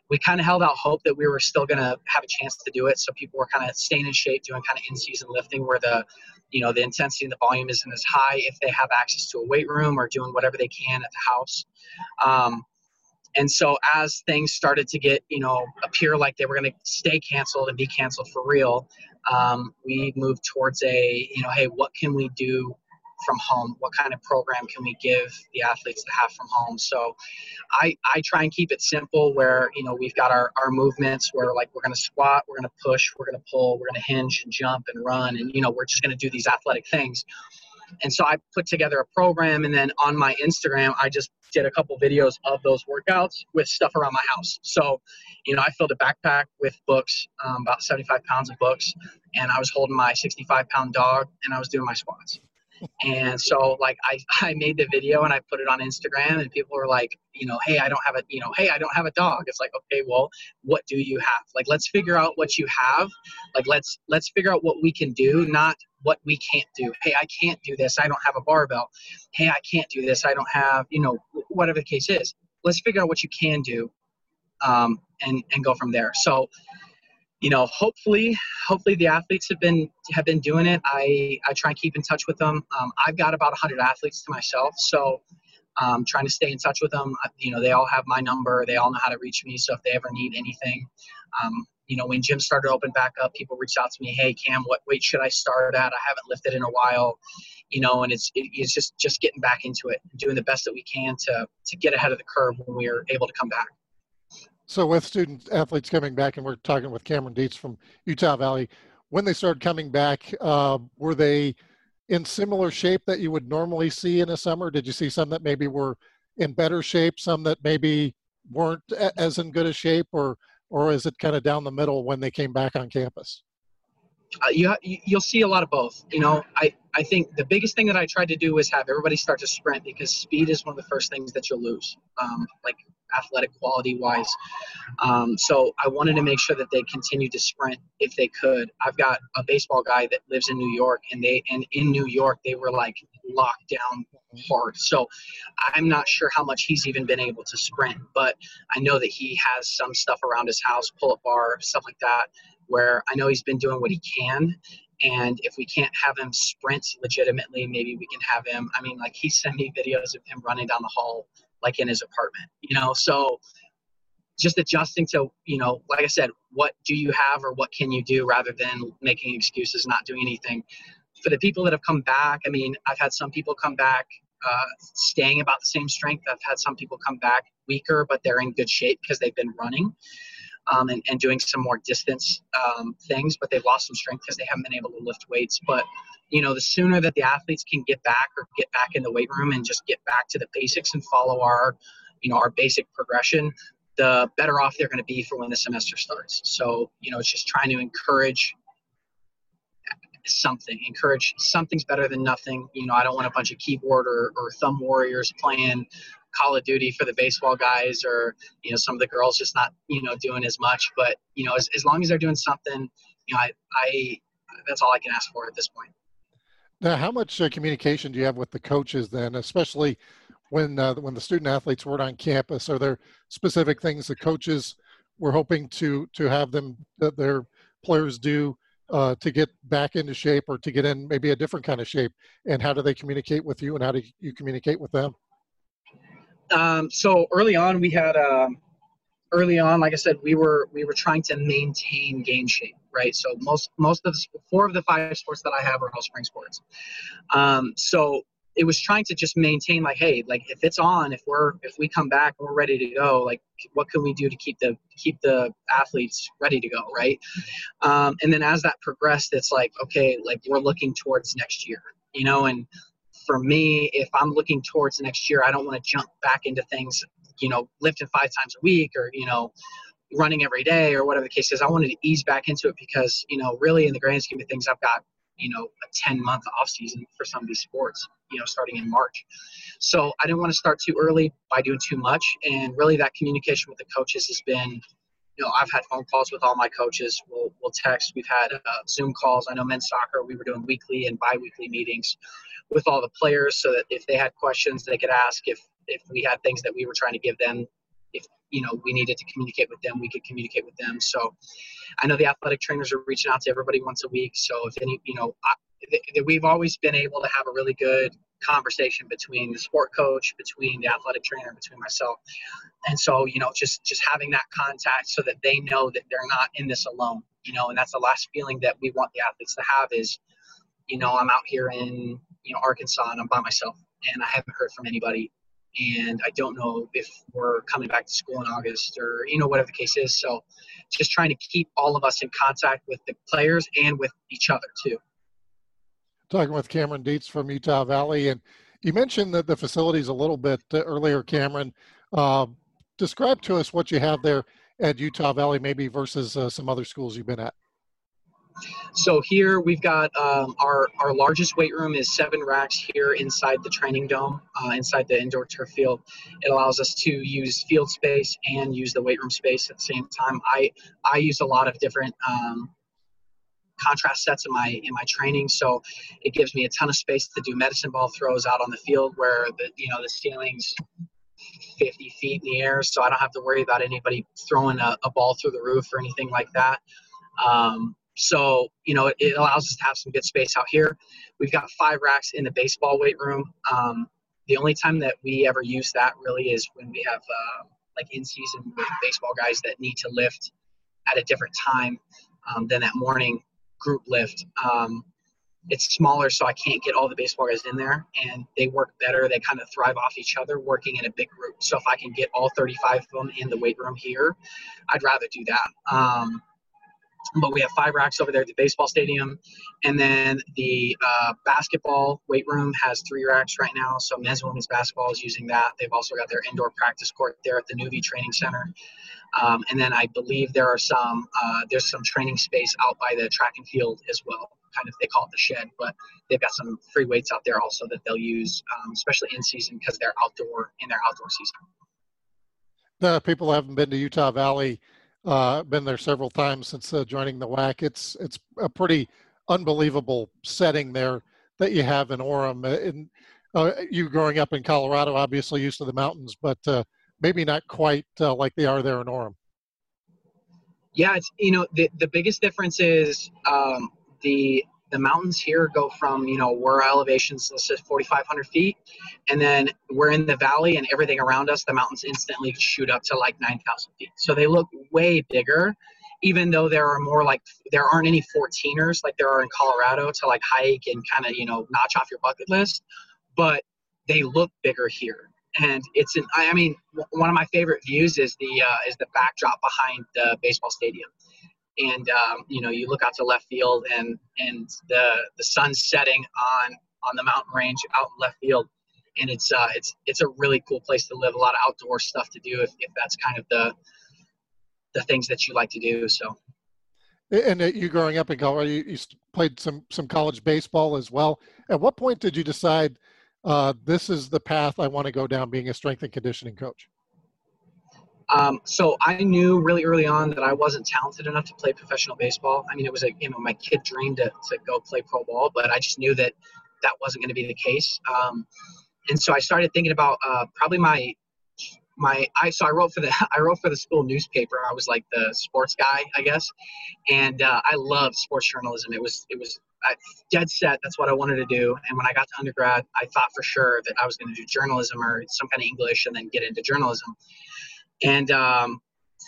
[0.09, 2.57] we kind of held out hope that we were still going to have a chance
[2.57, 2.97] to do it.
[2.97, 6.03] So people were kind of staying in shape, doing kind of in-season lifting where the,
[6.49, 9.37] you know, the intensity and the volume isn't as high if they have access to
[9.37, 11.65] a weight room or doing whatever they can at the house.
[12.23, 12.63] Um,
[13.39, 16.77] and so as things started to get, you know, appear like they were going to
[16.83, 18.85] stay canceled and be canceled for real,
[19.31, 22.75] um, we moved towards a, you know, hey, what can we do
[23.25, 23.77] from home?
[23.79, 26.77] What kind of program can we give the athletes to have from home?
[26.77, 27.15] So
[27.71, 31.31] I, I try and keep it simple where, you know, we've got our, our movements
[31.33, 33.87] where like we're going to squat, we're going to push, we're going to pull, we're
[33.87, 35.37] going to hinge and jump and run.
[35.37, 37.23] And, you know, we're just going to do these athletic things.
[38.03, 41.65] And so I put together a program, and then on my Instagram, I just did
[41.65, 44.59] a couple videos of those workouts with stuff around my house.
[44.61, 45.01] So,
[45.45, 48.93] you know, I filled a backpack with books, um, about 75 pounds of books,
[49.35, 52.39] and I was holding my 65 pound dog, and I was doing my squats.
[53.03, 56.51] And so like I, I made the video and I put it on Instagram and
[56.51, 58.93] people were like, you know, hey, I don't have a, you know, hey, I don't
[58.95, 59.43] have a dog.
[59.47, 60.29] It's like, okay, well,
[60.63, 61.43] what do you have?
[61.55, 63.09] Like let's figure out what you have.
[63.55, 66.93] Like let's let's figure out what we can do, not what we can't do.
[67.03, 67.97] Hey, I can't do this.
[67.99, 68.89] I don't have a barbell.
[69.31, 70.25] Hey, I can't do this.
[70.25, 71.17] I don't have, you know,
[71.49, 72.33] whatever the case is.
[72.63, 73.91] Let's figure out what you can do
[74.65, 76.11] um, and and go from there.
[76.13, 76.49] So
[77.41, 80.81] you know, hopefully, hopefully the athletes have been have been doing it.
[80.85, 82.65] I I try and keep in touch with them.
[82.79, 85.21] Um, I've got about 100 athletes to myself, so
[85.81, 87.15] um, trying to stay in touch with them.
[87.37, 88.65] You know, they all have my number.
[88.65, 89.57] They all know how to reach me.
[89.57, 90.85] So if they ever need anything,
[91.41, 94.13] um, you know, when gyms started open back up, people reached out to me.
[94.13, 95.93] Hey, Cam, what weight should I start at?
[95.93, 97.19] I haven't lifted in a while.
[97.69, 100.65] You know, and it's it, it's just just getting back into it, doing the best
[100.65, 103.33] that we can to to get ahead of the curve when we are able to
[103.39, 103.67] come back.
[104.69, 108.69] So with student athletes coming back, and we're talking with Cameron Dietz from Utah Valley,
[109.09, 111.55] when they started coming back, uh, were they
[112.09, 114.69] in similar shape that you would normally see in a summer?
[114.69, 115.97] Did you see some that maybe were
[116.37, 118.13] in better shape, some that maybe
[118.51, 118.83] weren't
[119.17, 120.37] as in good a shape, or
[120.69, 123.41] or is it kind of down the middle when they came back on campus?
[124.41, 126.05] Uh, you, you'll see a lot of both.
[126.11, 128.87] You know, I, I think the biggest thing that I tried to do was have
[128.89, 131.97] everybody start to sprint because speed is one of the first things that you'll lose.
[132.21, 132.75] Um, like
[133.17, 134.31] athletic quality wise.
[134.99, 138.71] Um, so I wanted to make sure that they continued to sprint if they could.
[138.85, 142.07] I've got a baseball guy that lives in New York, and they and in New
[142.07, 142.95] York they were like
[143.27, 144.05] locked down
[144.47, 144.77] hard.
[144.77, 145.07] So
[145.73, 148.35] I'm not sure how much he's even been able to sprint, but
[148.75, 152.27] I know that he has some stuff around his house, pull-up bar, stuff like that,
[152.69, 154.55] where I know he's been doing what he can.
[155.01, 158.69] And if we can't have him sprint legitimately, maybe we can have him.
[158.75, 161.27] I mean, like he sent me videos of him running down the hall
[161.61, 162.93] like in his apartment, you know?
[162.93, 163.39] So
[164.39, 167.91] just adjusting to, you know, like I said, what do you have or what can
[167.91, 170.63] you do rather than making excuses, not doing anything.
[171.21, 174.07] For the people that have come back, I mean, I've had some people come back
[174.49, 176.23] uh, staying about the same strength.
[176.29, 179.53] I've had some people come back weaker, but they're in good shape because they've been
[179.59, 179.93] running.
[180.71, 184.37] Um, and, and doing some more distance um, things, but they've lost some strength because
[184.37, 185.59] they haven't been able to lift weights.
[185.65, 185.83] But
[186.29, 189.11] you know, the sooner that the athletes can get back or get back in the
[189.11, 191.75] weight room and just get back to the basics and follow our,
[192.21, 193.51] you know, our basic progression,
[193.97, 196.41] the better off they're going to be for when the semester starts.
[196.43, 198.53] So, you know, it's just trying to encourage
[200.25, 202.67] something, encourage something's better than nothing.
[202.73, 205.87] You know, I don't want a bunch of keyboard or, or thumb warriors playing
[206.35, 209.55] Call of Duty for the baseball guys or, you know, some of the girls just
[209.55, 210.89] not, you know, doing as much.
[210.95, 212.89] But, you know, as, as long as they're doing something,
[213.27, 213.51] you know, I,
[213.83, 214.19] I,
[214.67, 215.91] that's all I can ask for at this point.
[216.81, 219.97] Now, how much uh, communication do you have with the coaches then, especially
[220.49, 222.69] when uh, when the student athletes weren't on campus?
[222.69, 224.75] Are there specific things the coaches
[225.17, 227.45] were hoping to to have them that their
[227.83, 228.57] players do
[228.89, 231.87] uh, to get back into shape or to get in maybe a different kind of
[231.87, 232.13] shape?
[232.45, 235.13] And how do they communicate with you, and how do you communicate with them?
[236.51, 238.57] Um, so early on, we had um,
[239.31, 243.15] early on, like I said, we were we were trying to maintain game shape, right?
[243.15, 246.01] So most most of the four of the five sports that I have are all
[246.01, 246.61] spring sports.
[247.33, 248.23] Um, so
[248.55, 251.75] it was trying to just maintain like hey like if it's on if we're if
[251.79, 253.41] we come back and we're ready to go like
[253.73, 257.19] what can we do to keep the keep the athletes ready to go right
[257.81, 261.81] um, and then as that progressed it's like okay like we're looking towards next year
[262.13, 262.67] you know and
[263.29, 266.63] for me if i'm looking towards next year i don't want to jump back into
[266.63, 267.05] things
[267.39, 269.51] you know lifting five times a week or you know
[270.15, 271.61] running every day or whatever the case is.
[271.61, 274.41] I wanted to ease back into it because you know really in the grand scheme
[274.41, 275.03] of things i've got
[275.37, 278.77] you know a 10 month off season for some of these sports you know starting
[278.77, 279.25] in march.
[279.79, 283.13] So i didn't want to start too early by doing too much and really that
[283.13, 284.81] communication with the coaches has been
[285.37, 287.21] you know i've had phone calls with all my coaches.
[287.29, 288.13] We'll, we'll text.
[288.15, 289.47] We've had uh, zoom calls.
[289.49, 292.17] I know men's soccer we were doing weekly and bi-weekly meetings
[292.71, 295.47] with all the players so that if they had questions they could ask.
[295.47, 297.65] If if we had things that we were trying to give them
[298.13, 300.99] if you know we needed to communicate with them we could communicate with them.
[300.99, 301.35] So
[301.99, 304.33] i know the athletic trainers are reaching out to everybody once a week.
[304.35, 305.53] So if any you know I,
[305.89, 310.33] th- we've always been able to have a really good conversation between the sport coach
[310.37, 312.17] between the athletic trainer between myself.
[312.87, 316.27] And so you know just just having that contact so that they know that they're
[316.29, 319.21] not in this alone you know and that's the last feeling that we want the
[319.21, 320.19] athletes to have is
[320.87, 323.75] you know i'm out here in you know arkansas and i'm by myself
[324.13, 325.31] and i haven't heard from anybody
[325.79, 329.47] and I don't know if we're coming back to school in August or you know
[329.47, 330.19] whatever the case is.
[330.19, 330.43] So
[330.91, 334.49] just trying to keep all of us in contact with the players and with each
[334.49, 334.97] other too.
[336.29, 338.41] Talking with Cameron Dietz from Utah Valley, and
[338.81, 341.73] you mentioned that the facilities a little bit uh, earlier, Cameron.
[342.11, 342.47] Uh,
[342.97, 344.43] describe to us what you have there
[344.79, 347.53] at Utah Valley, maybe versus uh, some other schools you've been at.
[348.93, 353.59] So here we've got um, our, our largest weight room is seven racks here inside
[353.63, 356.01] the training dome, uh, inside the indoor turf field.
[356.41, 359.83] It allows us to use field space and use the weight room space at the
[359.83, 360.41] same time.
[360.45, 360.71] I,
[361.11, 362.69] I use a lot of different um,
[363.79, 365.81] contrast sets in my in my training so
[366.21, 368.77] it gives me a ton of space to do medicine ball throws out on the
[368.77, 370.75] field where the you know the ceilings
[371.79, 374.97] 50 feet in the air so i don't have to worry about anybody throwing a,
[375.03, 376.79] a ball through the roof or anything like that
[377.45, 380.97] um, so, you know, it, allows us to have some good space out here.
[381.39, 383.53] We've got five racks in the baseball weight room.
[383.71, 384.09] Um,
[384.47, 387.63] the only time that we ever use that really is when we have uh,
[387.95, 390.51] like in season baseball guys that need to lift
[391.09, 391.97] at a different time
[392.53, 393.41] um, than that morning
[393.79, 394.45] group lift.
[394.69, 395.05] Um,
[395.69, 398.91] it's smaller, so I can't get all the baseball guys in there, and they work
[398.99, 399.29] better.
[399.29, 401.55] They kind of thrive off each other working in a big group.
[401.59, 404.35] So if I can get all 35 of them in the weight room here,
[404.89, 405.95] I'd rather do that.
[407.35, 409.39] But we have five racks over there at the baseball stadium.
[409.83, 413.97] And then the uh, basketball weight room has three racks right now.
[413.99, 415.73] So men's and women's basketball is using that.
[415.79, 418.73] They've also got their indoor practice court there at the Newbie training center.
[419.39, 423.13] Um, and then i believe there are some uh, there's some training space out by
[423.15, 424.49] the track and field as well.
[424.75, 425.95] Kind of they call it the shed but
[426.29, 429.77] they've got some free weights out there also that they'll use um, especially in season
[429.77, 431.55] because they're outdoor in their outdoor season.
[432.99, 434.79] The people haven't been to utah valley
[435.25, 437.83] uh, been there several times since uh, joining the WAC.
[437.83, 439.07] It's it's a pretty
[439.47, 441.21] unbelievable setting there
[441.57, 442.65] that you have in Orem.
[442.65, 443.09] And
[443.53, 446.83] uh, uh, you growing up in Colorado, obviously used to the mountains, but uh,
[447.21, 449.35] maybe not quite uh, like they are there in Orem.
[450.93, 453.89] Yeah, it's you know the the biggest difference is um,
[454.21, 458.77] the the mountains here go from you know we're elevations let's say 4500 feet
[459.29, 463.03] and then we're in the valley and everything around us the mountains instantly shoot up
[463.03, 464.09] to like 9000 feet.
[464.15, 465.75] So they look way bigger
[466.21, 470.11] even though there are more like there aren't any 14ers like there are in colorado
[470.11, 472.83] to like hike and kind of you know notch off your bucket list
[473.37, 473.63] but
[474.07, 475.29] they look bigger here.
[475.59, 476.75] And it's an i mean
[477.11, 481.09] one of my favorite views is the uh, is the backdrop behind the baseball stadium
[481.79, 485.85] and um, you know you look out to left field and and the the sun's
[485.85, 486.23] setting
[486.63, 486.71] on
[487.03, 488.67] on the mountain range out in left field
[489.19, 491.35] and it's uh, it's it's a really cool place to live.
[491.35, 493.73] A lot of outdoor stuff to do if, if that's kind of the
[494.93, 496.07] the things that you like to do.
[496.07, 496.37] So.
[497.31, 498.97] And you growing up in Colorado, you, you
[499.33, 501.39] played some some college baseball as well.
[501.69, 502.97] At what point did you decide
[503.43, 506.55] uh, this is the path I want to go down, being a strength and conditioning
[506.55, 506.89] coach?
[508.29, 512.15] Um, so I knew really early on that I wasn't talented enough to play professional
[512.15, 512.65] baseball.
[512.71, 515.23] I mean, it was a you know my kid dream to, to go play pro
[515.23, 516.33] ball, but I just knew that
[516.83, 517.99] that wasn't going to be the case.
[518.13, 518.45] Um,
[519.09, 521.13] and so I started thinking about uh, probably my
[521.97, 524.59] my I so I wrote for the I wrote for the school newspaper.
[524.69, 526.49] I was like the sports guy, I guess,
[527.09, 528.93] and uh, I loved sports journalism.
[528.93, 529.95] It was it was I,
[530.31, 530.79] dead set.
[530.83, 531.75] That's what I wanted to do.
[531.87, 534.41] And when I got to undergrad, I thought for sure that I was going to
[534.41, 537.15] do journalism or some kind of English, and then get into journalism.
[538.03, 538.81] And um,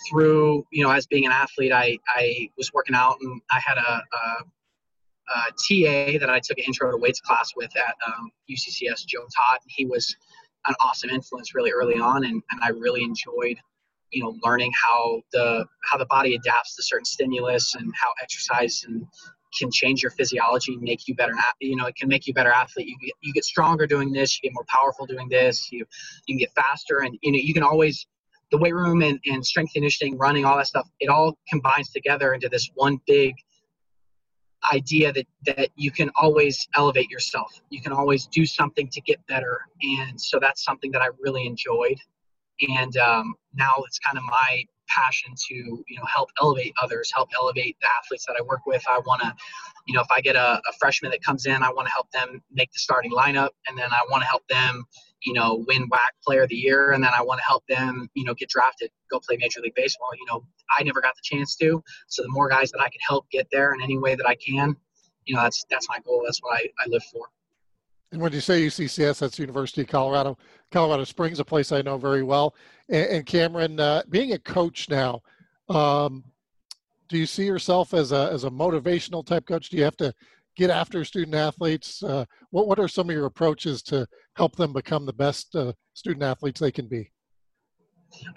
[0.10, 3.78] through, you know, as being an athlete, I, I was working out and I had
[3.78, 4.44] a, a,
[5.34, 9.22] a TA that I took an intro to weights class with at um, UCCS, Joe
[9.22, 9.60] Todd.
[9.68, 10.16] He was
[10.66, 13.58] an awesome influence really early on, and, and I really enjoyed,
[14.12, 18.84] you know, learning how the how the body adapts to certain stimulus and how exercise
[18.88, 19.06] and
[19.58, 21.34] can change your physiology, and make you better.
[21.60, 22.88] You know, it can make you better athlete.
[22.88, 24.38] You get, you get stronger doing this.
[24.38, 25.72] You get more powerful doing this.
[25.72, 25.86] You
[26.28, 28.06] you can get faster, and you know you can always
[28.52, 32.34] the weight room and, and strength conditioning, running, all that stuff, it all combines together
[32.34, 33.34] into this one big
[34.72, 37.52] idea that, that you can always elevate yourself.
[37.70, 39.60] You can always do something to get better.
[39.82, 41.98] And so that's something that I really enjoyed.
[42.78, 47.30] And um, now it's kind of my passion to you know help elevate others help
[47.34, 49.34] elevate the athletes that i work with i want to
[49.88, 52.12] you know if i get a, a freshman that comes in i want to help
[52.12, 54.84] them make the starting lineup and then i want to help them
[55.24, 58.10] you know, win WAC Player of the Year, and then I want to help them,
[58.14, 60.10] you know, get drafted, go play Major League Baseball.
[60.18, 63.00] You know, I never got the chance to, so the more guys that I can
[63.08, 64.76] help get there in any way that I can,
[65.26, 66.22] you know, that's that's my goal.
[66.26, 67.28] That's what I, I live for.
[68.12, 70.38] And when you say UCCS, that's University of Colorado,
[70.70, 72.56] Colorado Springs, a place I know very well.
[72.90, 75.22] And, and Cameron, uh, being a coach now,
[75.70, 76.26] um,
[77.08, 79.70] do you see yourself as a as a motivational type coach?
[79.70, 80.14] Do you have to
[80.56, 82.04] get after student athletes?
[82.04, 85.74] Uh, what what are some of your approaches to help them become the best uh,
[85.94, 87.12] student athletes they can be?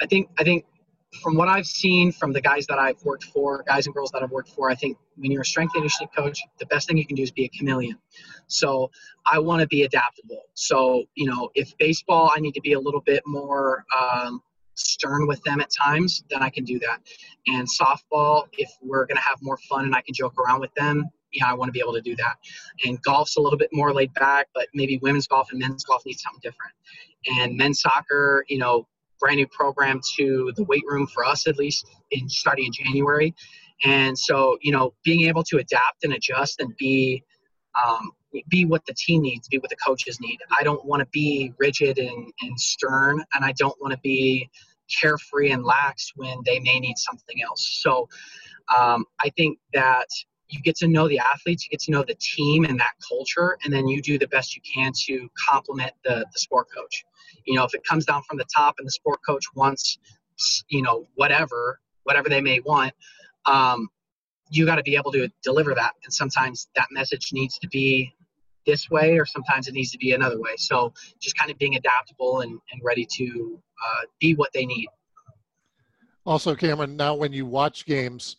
[0.00, 0.64] I think I think
[1.22, 4.22] from what I've seen from the guys that I've worked for, guys and girls that
[4.22, 7.06] I've worked for, I think when you're a strength conditioning coach, the best thing you
[7.06, 7.96] can do is be a chameleon.
[8.48, 8.90] So
[9.24, 10.42] I want to be adaptable.
[10.54, 14.42] So you know, if baseball, I need to be a little bit more um,
[14.74, 17.00] stern with them at times, then I can do that.
[17.46, 20.74] And softball, if we're going to have more fun and I can joke around with
[20.74, 22.36] them, yeah, I want to be able to do that.
[22.84, 26.04] And golf's a little bit more laid back, but maybe women's golf and men's golf
[26.06, 26.72] need something different.
[27.26, 28.86] And men's soccer, you know,
[29.20, 33.34] brand new program to the weight room for us at least in starting in January.
[33.84, 37.22] And so, you know, being able to adapt and adjust and be
[37.84, 38.12] um,
[38.48, 40.38] be what the team needs, be what the coaches need.
[40.56, 44.48] I don't want to be rigid and, and stern, and I don't want to be
[45.00, 47.80] carefree and lax when they may need something else.
[47.82, 48.08] So
[48.76, 50.06] um, I think that
[50.54, 53.58] you get to know the athletes, you get to know the team and that culture,
[53.64, 57.04] and then you do the best you can to complement the, the sport coach.
[57.44, 59.98] You know, if it comes down from the top and the sport coach wants,
[60.68, 62.92] you know, whatever, whatever they may want,
[63.46, 63.88] um,
[64.50, 65.92] you got to be able to deliver that.
[66.04, 68.14] And sometimes that message needs to be
[68.66, 70.54] this way, or sometimes it needs to be another way.
[70.56, 74.88] So just kind of being adaptable and, and ready to uh, be what they need.
[76.24, 78.36] Also, Cameron, now when you watch games,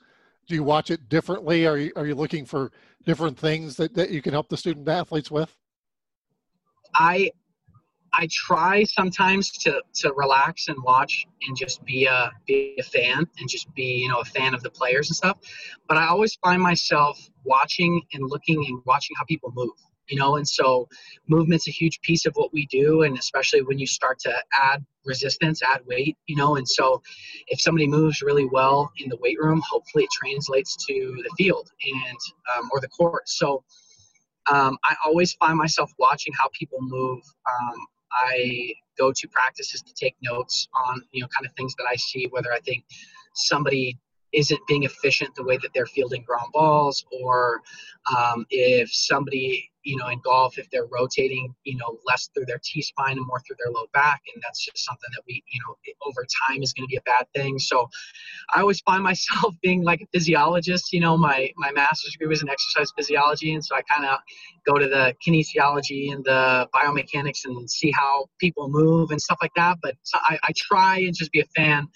[0.47, 1.65] do you watch it differently?
[1.65, 2.71] Are you, are you looking for
[3.05, 5.55] different things that, that you can help the student athletes with?
[6.93, 7.31] I
[8.17, 13.27] I try sometimes to, to relax and watch and just be a be a fan
[13.39, 15.37] and just be you know a fan of the players and stuff.
[15.87, 19.71] But I always find myself watching and looking and watching how people move
[20.07, 20.87] you know and so
[21.27, 24.83] movement's a huge piece of what we do and especially when you start to add
[25.05, 27.01] resistance add weight you know and so
[27.47, 31.69] if somebody moves really well in the weight room hopefully it translates to the field
[31.85, 32.17] and
[32.55, 33.27] um, or the court.
[33.27, 33.63] So
[34.51, 37.21] um, i always find myself watching how people move.
[37.47, 37.75] Um,
[38.11, 41.95] i go to practices to take notes on you know kind of things that i
[41.95, 42.85] see whether i think
[43.33, 43.97] somebody
[44.35, 47.61] isn't being efficient the way that they're fielding ground balls or
[48.15, 52.59] um, if somebody you know, in golf, if they're rotating, you know, less through their
[52.63, 55.59] T spine and more through their low back, and that's just something that we, you
[55.65, 55.75] know,
[56.07, 57.59] over time is going to be a bad thing.
[57.59, 57.87] So,
[58.53, 60.91] I always find myself being like a physiologist.
[60.91, 64.19] You know, my my master's degree was in exercise physiology, and so I kind of
[64.65, 69.53] go to the kinesiology and the biomechanics and see how people move and stuff like
[69.55, 69.77] that.
[69.81, 71.87] But I, I try and just be a fan.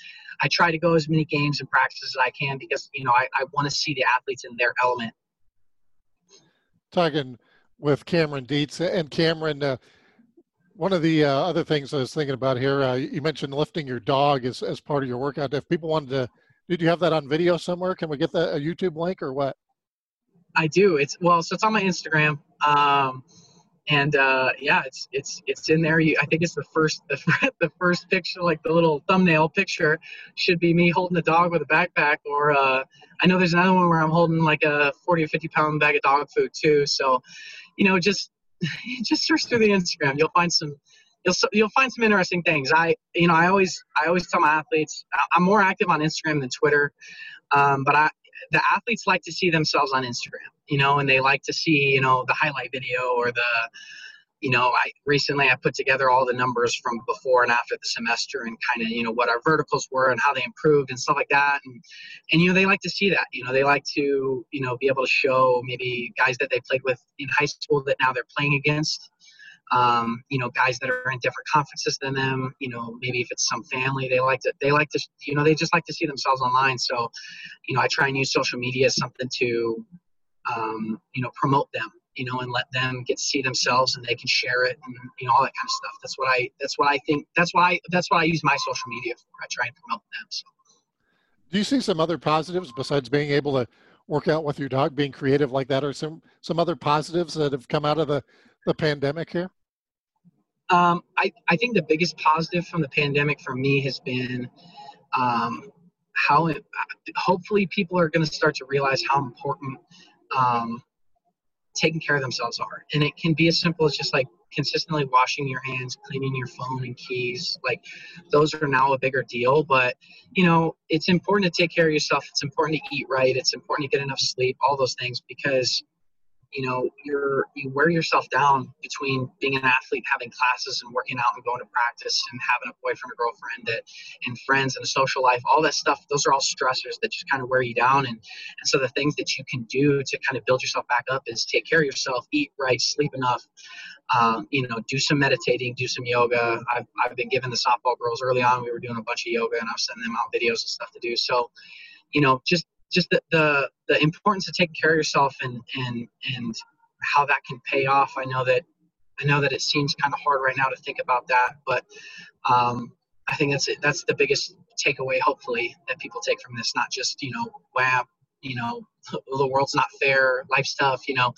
[0.41, 3.11] I try to go as many games and practices as I can because you know
[3.11, 5.13] I, I want to see the athletes in their element.
[6.91, 7.37] Talking
[7.77, 8.81] with Cameron Dietz.
[8.81, 9.77] And Cameron, uh,
[10.75, 13.85] One of the uh, other things I was thinking about here, uh, you mentioned lifting
[13.87, 15.53] your dog as, as part of your workout.
[15.53, 16.29] If people wanted to,
[16.69, 17.95] did you have that on video somewhere?
[17.95, 19.57] Can we get that a YouTube link or what?
[20.55, 20.97] I do.
[20.97, 22.39] It's well, so it's on my Instagram.
[22.65, 23.23] Um,
[23.89, 25.99] and uh, yeah, it's it's it's in there.
[25.99, 29.99] You, I think it's the first the, the first picture, like the little thumbnail picture,
[30.35, 32.17] should be me holding a dog with a backpack.
[32.25, 32.83] Or uh,
[33.21, 35.95] I know there's another one where I'm holding like a 40 or 50 pound bag
[35.95, 36.85] of dog food too.
[36.85, 37.21] So,
[37.77, 38.31] you know, just
[39.03, 40.17] just search through the Instagram.
[40.17, 40.75] You'll find some
[41.25, 42.71] you'll you'll find some interesting things.
[42.71, 46.41] I you know I always I always tell my athletes I'm more active on Instagram
[46.41, 46.91] than Twitter,
[47.51, 48.09] um, but I
[48.51, 51.93] the athletes like to see themselves on Instagram, you know, and they like to see,
[51.93, 53.69] you know, the highlight video or the,
[54.41, 57.87] you know, I recently I put together all the numbers from before and after the
[57.87, 60.99] semester and kind of, you know, what our verticals were and how they improved and
[60.99, 61.59] stuff like that.
[61.65, 61.83] And,
[62.31, 64.77] and, you know, they like to see that, you know, they like to, you know,
[64.77, 68.13] be able to show maybe guys that they played with in high school that now
[68.13, 69.09] they're playing against
[69.71, 73.27] um, you know, guys that are in different conferences than them, you know, maybe if
[73.31, 75.93] it's some family, they like to, they like to, you know, they just like to
[75.93, 76.77] see themselves online.
[76.79, 77.11] So,
[77.67, 79.85] you know, I try and use social media as something to,
[80.55, 84.05] um, you know, promote them, you know, and let them get to see themselves and
[84.05, 85.91] they can share it and, you know, all that kind of stuff.
[86.01, 88.89] That's what I, that's what I think, that's why, that's what I use my social
[88.89, 89.27] media for.
[89.43, 90.27] I try and promote them.
[90.29, 90.43] So.
[91.51, 93.67] Do you see some other positives besides being able to
[94.07, 97.51] work out with your dog, being creative like that, or some, some other positives that
[97.51, 98.23] have come out of the,
[98.65, 99.49] the pandemic here?
[100.69, 104.47] Um, I, I think the biggest positive from the pandemic for me has been
[105.17, 105.71] um,
[106.27, 106.63] how it,
[107.15, 109.79] hopefully people are going to start to realize how important
[110.37, 110.83] um,
[111.75, 112.85] taking care of themselves are.
[112.93, 116.47] And it can be as simple as just like consistently washing your hands, cleaning your
[116.47, 117.57] phone and keys.
[117.63, 117.83] Like
[118.31, 119.63] those are now a bigger deal.
[119.63, 119.95] But,
[120.31, 122.25] you know, it's important to take care of yourself.
[122.29, 123.35] It's important to eat right.
[123.35, 125.83] It's important to get enough sleep, all those things, because
[126.53, 131.17] you know you're you wear yourself down between being an athlete having classes and working
[131.19, 133.83] out and going to practice and having a boyfriend or girlfriend that,
[134.25, 137.29] and friends and a social life all that stuff those are all stressors that just
[137.29, 140.17] kind of wear you down and and so the things that you can do to
[140.27, 143.47] kind of build yourself back up is take care of yourself eat right sleep enough
[144.17, 146.61] um, you know do some meditating do some yoga.
[146.73, 149.31] I've, I've been giving the softball girls early on we were doing a bunch of
[149.31, 151.15] yoga and i was sending them out videos and stuff to do.
[151.15, 151.51] So
[152.13, 156.07] you know just just the, the the importance of taking care of yourself and and
[156.35, 156.55] and
[157.01, 158.13] how that can pay off.
[158.17, 158.63] I know that
[159.19, 161.83] I know that it seems kind of hard right now to think about that, but
[162.49, 162.91] um,
[163.27, 163.79] I think that's it.
[163.81, 166.73] That's the biggest takeaway, hopefully, that people take from this.
[166.75, 168.05] Not just you know, wow,
[168.41, 168.87] you know,
[169.37, 171.07] the world's not fair, life stuff.
[171.07, 171.33] You know,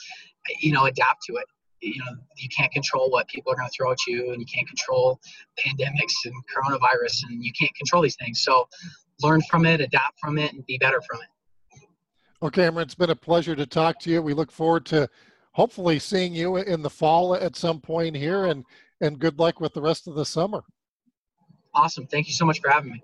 [0.60, 1.46] you know, adapt to it.
[1.82, 4.46] You know, you can't control what people are going to throw at you, and you
[4.46, 5.20] can't control
[5.60, 8.44] pandemics and coronavirus, and you can't control these things.
[8.44, 8.70] So,
[9.24, 11.28] learn from it, adapt from it, and be better from it.
[12.42, 14.22] Well, Cameron, it's been a pleasure to talk to you.
[14.22, 15.08] We look forward to
[15.52, 18.66] hopefully seeing you in the fall at some point here, and
[19.00, 20.64] and good luck with the rest of the summer.
[21.74, 22.08] Awesome.
[22.08, 23.04] Thank you so much for having me.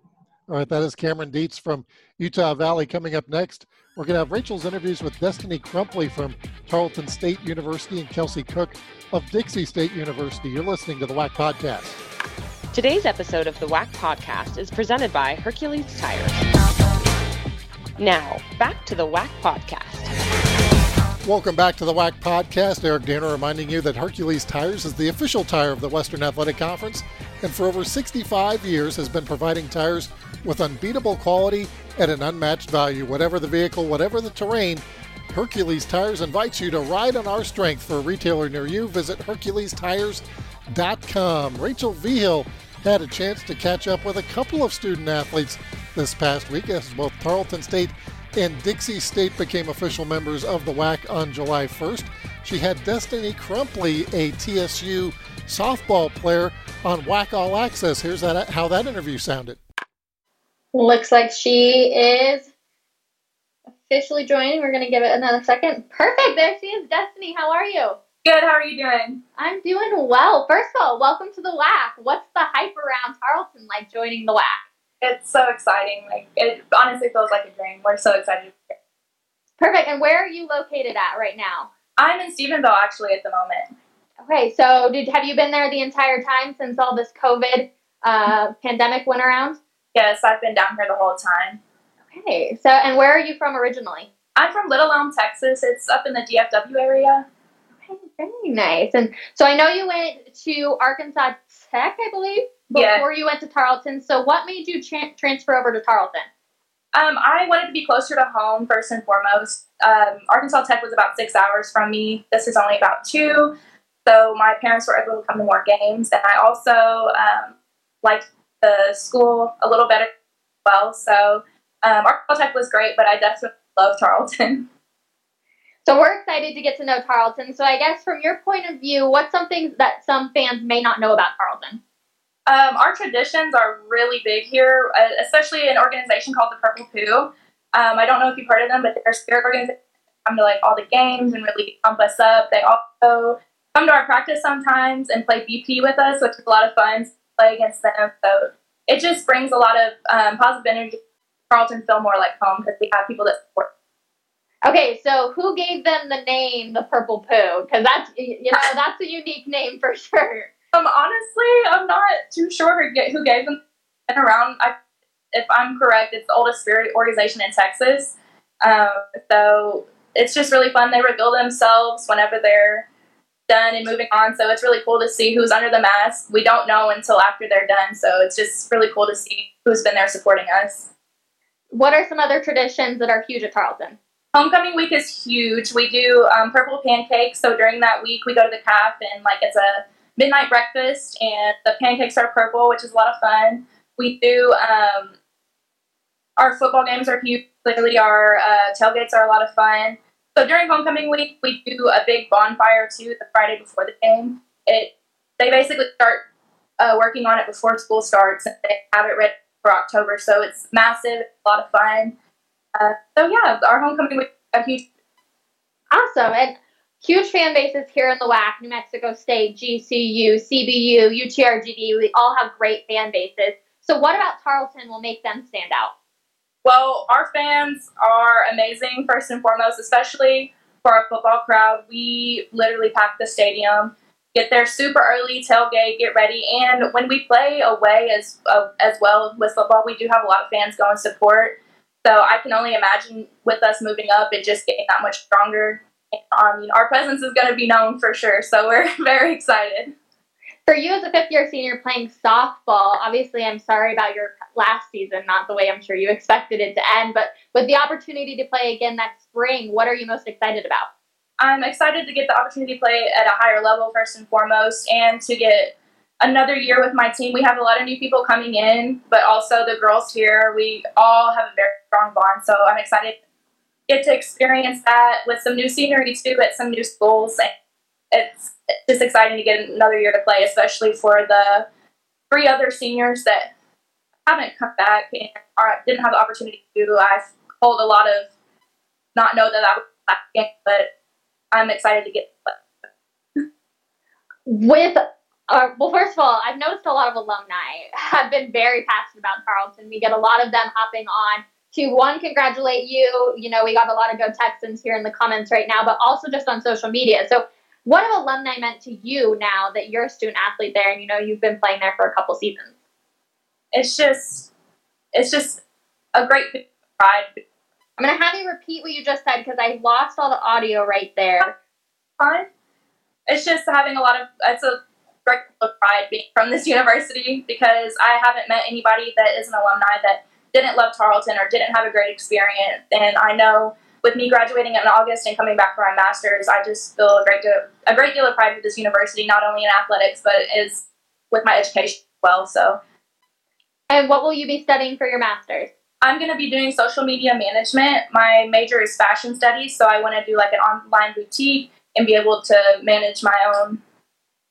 [0.49, 1.85] All right, that is Cameron Dietz from
[2.17, 2.85] Utah Valley.
[2.85, 3.65] Coming up next,
[3.95, 6.33] we're going to have Rachel's interviews with Destiny Crumpley from
[6.67, 8.73] Tarleton State University and Kelsey Cook
[9.11, 10.49] of Dixie State University.
[10.49, 12.73] You're listening to the WAC Podcast.
[12.73, 16.86] Today's episode of the WAC Podcast is presented by Hercules Tires.
[17.99, 21.27] Now, back to the WAC podcast.
[21.27, 22.83] Welcome back to the WAC podcast.
[22.83, 26.57] Eric Danner reminding you that Hercules Tires is the official tire of the Western Athletic
[26.57, 27.01] Conference
[27.41, 30.09] and for over 65 years has been providing tires
[30.45, 31.65] with unbeatable quality
[31.97, 33.03] at an unmatched value.
[33.03, 34.77] Whatever the vehicle, whatever the terrain,
[35.33, 37.81] Hercules Tires invites you to ride on our strength.
[37.81, 41.57] For a retailer near you, visit HerculesTires.com.
[41.57, 42.45] Rachel Vigil
[42.83, 45.57] had a chance to catch up with a couple of student athletes
[45.95, 47.89] this past week as both Tarleton State
[48.37, 52.05] and Dixie State became official members of the WAC on July 1st.
[52.43, 55.11] She had Destiny Crumpley, a TSU
[55.47, 56.51] softball player,
[56.85, 57.99] on WAC All Access.
[57.99, 59.57] Here's that, how that interview sounded.
[60.73, 62.51] Looks like she is
[63.89, 64.61] officially joining.
[64.61, 65.89] We're going to give it another second.
[65.89, 66.35] Perfect.
[66.35, 66.89] There she is.
[66.89, 67.91] Destiny, how are you?
[68.25, 68.41] Good.
[68.41, 69.23] How are you doing?
[69.37, 70.45] I'm doing well.
[70.49, 72.03] First of all, welcome to the WAC.
[72.03, 74.41] What's the hype around Tarleton like joining the WAC?
[75.01, 76.05] It's so exciting.
[76.09, 77.81] Like it honestly feels like a dream.
[77.85, 78.51] We're so excited.
[79.57, 79.87] Perfect.
[79.87, 81.71] And where are you located at right now?
[81.97, 83.81] I'm in Stephenville actually at the moment.
[84.23, 87.69] Okay, so did have you been there the entire time since all this COVID
[88.03, 89.57] uh, pandemic went around?
[89.95, 91.61] Yes, I've been down here the whole time.
[92.17, 94.11] Okay, so and where are you from originally?
[94.35, 95.63] I'm from Little Elm, Texas.
[95.63, 97.25] It's up in the DFW area.
[97.89, 98.91] Okay, very nice.
[98.93, 101.33] And so I know you went to Arkansas
[101.71, 103.17] Tech, I believe before yeah.
[103.17, 104.01] you went to Tarleton.
[104.01, 106.21] So, what made you tra- transfer over to Tarleton?
[106.93, 109.67] Um, I wanted to be closer to home first and foremost.
[109.85, 112.25] Um, Arkansas Tech was about six hours from me.
[112.31, 113.57] This is only about two.
[114.07, 117.55] So my parents were able to come to more games, and I also um,
[118.03, 118.31] liked
[118.61, 120.09] the school a little better as
[120.65, 120.93] well.
[120.93, 121.43] So
[121.83, 124.69] um, Arkansas Tech was great, but I definitely love Tarleton.
[125.87, 127.53] So we're excited to get to know Tarleton.
[127.55, 130.99] So I guess from your point of view, what's something that some fans may not
[130.99, 131.81] know about Tarleton?
[132.45, 137.27] Um, our traditions are really big here, uh, especially an organization called the Purple Poo.
[137.71, 139.79] Um, I don't know if you've heard of them, but they're a spirit organization.
[140.27, 142.49] Come to like all the games and really pump us up.
[142.51, 143.39] They also
[143.73, 146.75] come to our practice sometimes and play BP with us, which is a lot of
[146.75, 147.93] fun to play against them.
[148.25, 148.49] So
[148.87, 150.97] it just brings a lot of um, positive energy.
[151.49, 153.76] Tarleton feel more like home because we have people that support
[154.65, 157.63] Okay, so who gave them the name the Purple Poo?
[157.63, 160.45] Because that's you know that's a unique name for sure.
[160.73, 163.61] Um, honestly, I'm not too sure who gave them.
[164.09, 164.57] And around.
[164.61, 164.75] I,
[165.33, 168.15] if I'm correct, it's the oldest spirit organization in Texas.
[168.65, 168.87] Um,
[169.29, 169.85] so
[170.15, 170.91] it's just really fun.
[170.91, 172.89] They reveal themselves whenever they're
[173.49, 174.35] done and moving on.
[174.35, 176.29] So it's really cool to see who's under the mask.
[176.31, 177.95] We don't know until after they're done.
[177.95, 180.89] So it's just really cool to see who's been there supporting us.
[181.69, 183.97] What are some other traditions that are huge at Tarleton?
[184.35, 185.73] Homecoming week is huge.
[185.73, 187.39] We do um, purple pancakes.
[187.39, 189.85] So during that week, we go to the calf and like it's a
[190.17, 193.67] midnight breakfast, and the pancakes are purple, which is a lot of fun.
[193.97, 195.13] We do um,
[196.37, 197.45] our football games are huge.
[197.65, 199.97] Clearly, our uh, tailgates are a lot of fun.
[200.37, 203.15] So during homecoming week, we do a big bonfire too.
[203.19, 204.93] The Friday before the game, it
[205.39, 206.19] they basically start
[206.79, 210.17] uh, working on it before school starts, and they have it ready for October.
[210.19, 212.17] So it's massive, a lot of fun.
[212.79, 214.83] Uh, so yeah, our homecoming was a huge.
[215.89, 216.57] Awesome and
[217.01, 221.97] huge fan bases here in the WAC, New Mexico State, GCU, CBU, UTRGV.
[221.97, 223.53] We all have great fan bases.
[223.79, 225.91] So what about Tarleton will make them stand out?
[226.65, 231.85] Well, our fans are amazing, first and foremost, especially for our football crowd.
[231.89, 233.95] We literally pack the stadium,
[234.35, 238.97] get there super early, tailgate, get ready, and when we play away as uh, as
[238.99, 241.61] well with football, we do have a lot of fans go and support.
[242.07, 245.81] So I can only imagine with us moving up, and just getting that much stronger.
[246.31, 248.41] I mean, our presence is going to be known for sure.
[248.41, 249.93] So we're very excited.
[250.65, 254.89] For you as a fifth year senior playing softball, obviously I'm sorry about your last
[254.89, 258.37] season, not the way I'm sure you expected it to end, but with the opportunity
[258.37, 260.87] to play again next spring, what are you most excited about?
[261.39, 264.89] I'm excited to get the opportunity to play at a higher level first and foremost
[264.89, 265.77] and to get
[266.21, 267.33] another year with my team.
[267.33, 270.53] We have a lot of new people coming in, but also the girls here.
[270.55, 275.19] We all have a very strong bond, so I'm excited to get to experience that
[275.27, 277.39] with some new scenery too at some new schools.
[278.11, 278.55] It's
[278.89, 281.67] just exciting to get another year to play, especially for the
[282.31, 283.55] three other seniors that
[284.27, 286.97] haven't come back and are, didn't have the opportunity to.
[286.99, 287.31] I've
[287.63, 288.27] told a lot of
[289.15, 290.81] not know that I was back again, but
[291.51, 293.45] I'm excited to get to play.
[294.45, 294.97] With
[295.49, 299.19] uh, well, first of all, I've noticed a lot of alumni have been very passionate
[299.19, 299.89] about Tarleton.
[299.89, 303.33] We get a lot of them hopping on to one, congratulate you.
[303.37, 305.83] You know, we got a lot of Go Texans here in the comments right now,
[305.85, 307.25] but also just on social media.
[307.29, 307.45] So,
[307.83, 311.07] what have alumni meant to you now that you're a student athlete there and you
[311.07, 312.73] know you've been playing there for a couple seasons?
[313.71, 314.53] It's just,
[315.13, 315.61] it's just
[316.13, 316.69] a great
[316.99, 317.23] pride.
[317.97, 320.85] I'm gonna have you repeat what you just said because I lost all the audio
[320.85, 321.59] right there.
[322.17, 322.47] Fine.
[323.27, 324.27] It's just having a lot of.
[324.47, 324.81] It's a
[325.27, 329.99] great pride being from this university because I haven't met anybody that is an alumni
[330.03, 332.83] that didn't love Tarleton or didn't have a great experience.
[332.91, 336.63] And I know with me graduating in August and coming back for my master's, I
[336.63, 337.51] just feel a great deal,
[337.85, 340.87] a great deal of pride with this university, not only in athletics but is
[341.31, 342.47] with my education as well.
[342.47, 342.79] So.
[343.89, 345.69] And what will you be studying for your master's?
[346.01, 348.03] I'm going to be doing social media management.
[348.11, 352.05] My major is fashion studies, so I want to do like an online boutique and
[352.05, 353.81] be able to manage my own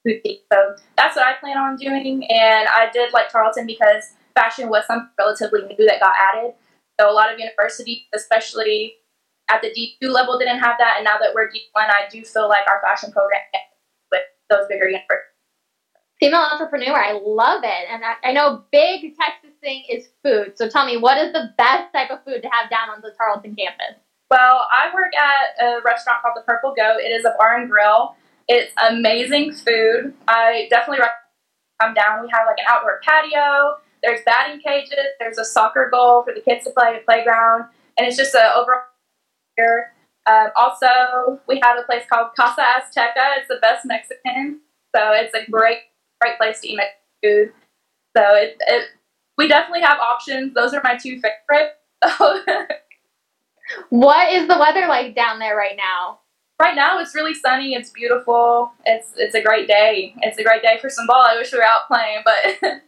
[0.07, 0.45] boutique.
[0.53, 2.25] So that's what I plan on doing.
[2.31, 6.55] And I did like Tarleton because fashion was something relatively new that got added.
[7.01, 8.95] So a lot of universities, especially
[9.51, 10.95] at the D2 level, didn't have that.
[10.97, 13.41] And now that we're D1, I do feel like our fashion program
[14.11, 15.33] with those bigger universities.
[16.19, 17.89] Female entrepreneur, I love it.
[17.91, 20.57] And I, I know big Texas thing is food.
[20.57, 23.13] So tell me, what is the best type of food to have down on the
[23.19, 24.01] Tarleton campus?
[24.31, 27.01] Well, I work at a restaurant called the Purple Goat.
[27.01, 28.17] It is a bar and grill.
[28.49, 30.15] It's amazing food.
[30.29, 31.27] I definitely recommend
[31.81, 32.23] come down.
[32.23, 33.77] We have like an outdoor patio.
[34.03, 35.15] There's batting cages.
[35.19, 37.65] There's a soccer goal for the kids to play, a playground,
[37.99, 38.83] and it's just an overall
[39.57, 39.93] here.
[40.27, 43.39] Um, also, we have a place called Casa Azteca.
[43.39, 44.61] It's the best Mexican,
[44.95, 45.79] so it's a great,
[46.21, 47.53] great place to eat Mexican food.
[48.17, 48.89] So it, it,
[49.39, 50.55] we definitely have options.
[50.55, 51.75] Those are my two favorites.
[53.91, 56.21] what is the weather like down there right now?
[56.61, 57.75] Right now, it's really sunny.
[57.75, 58.73] It's beautiful.
[58.87, 60.15] It's it's a great day.
[60.23, 61.25] It's a great day for some ball.
[61.29, 62.81] I wish we were out playing, but.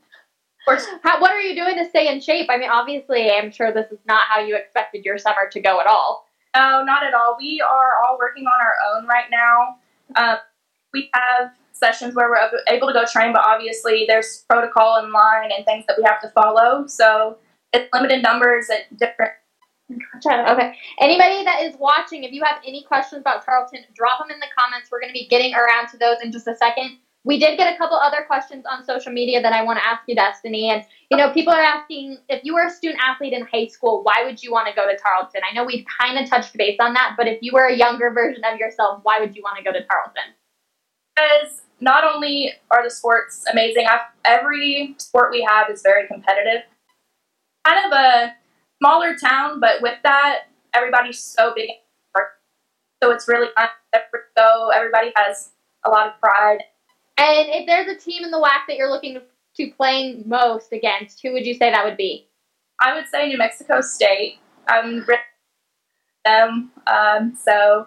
[1.02, 2.48] How, what are you doing to stay in shape?
[2.50, 5.80] I mean, obviously, I'm sure this is not how you expected your summer to go
[5.80, 6.26] at all.
[6.54, 7.36] No, not at all.
[7.38, 9.76] We are all working on our own right now.
[10.16, 10.38] Um,
[10.92, 15.50] we have sessions where we're able to go train, but obviously there's protocol in line
[15.56, 16.86] and things that we have to follow.
[16.86, 17.38] So
[17.72, 19.32] it's limited numbers at different.
[19.88, 20.52] Gotcha.
[20.52, 20.74] Okay.
[21.00, 24.46] Anybody that is watching, if you have any questions about Tarleton, drop them in the
[24.58, 24.90] comments.
[24.90, 26.98] We're going to be getting around to those in just a second.
[27.24, 30.02] We did get a couple other questions on social media that I want to ask
[30.06, 30.70] you, Destiny.
[30.70, 34.02] And, you know, people are asking if you were a student athlete in high school,
[34.02, 35.40] why would you want to go to Tarleton?
[35.48, 38.10] I know we've kind of touched base on that, but if you were a younger
[38.10, 40.34] version of yourself, why would you want to go to Tarleton?
[41.16, 43.86] Because not only are the sports amazing,
[44.24, 46.62] every sport we have is very competitive.
[47.66, 48.34] Kind of a
[48.80, 50.40] smaller town, but with that,
[50.74, 51.70] everybody's so big.
[53.02, 53.68] So it's really fun.
[54.36, 55.50] So everybody has
[55.84, 56.58] a lot of pride.
[57.16, 59.20] And if there's a team in the WAC that you're looking
[59.56, 62.28] to play most against, who would you say that would be?
[62.80, 64.38] I would say New Mexico State.
[64.68, 65.04] I'm
[66.24, 67.86] them, um, so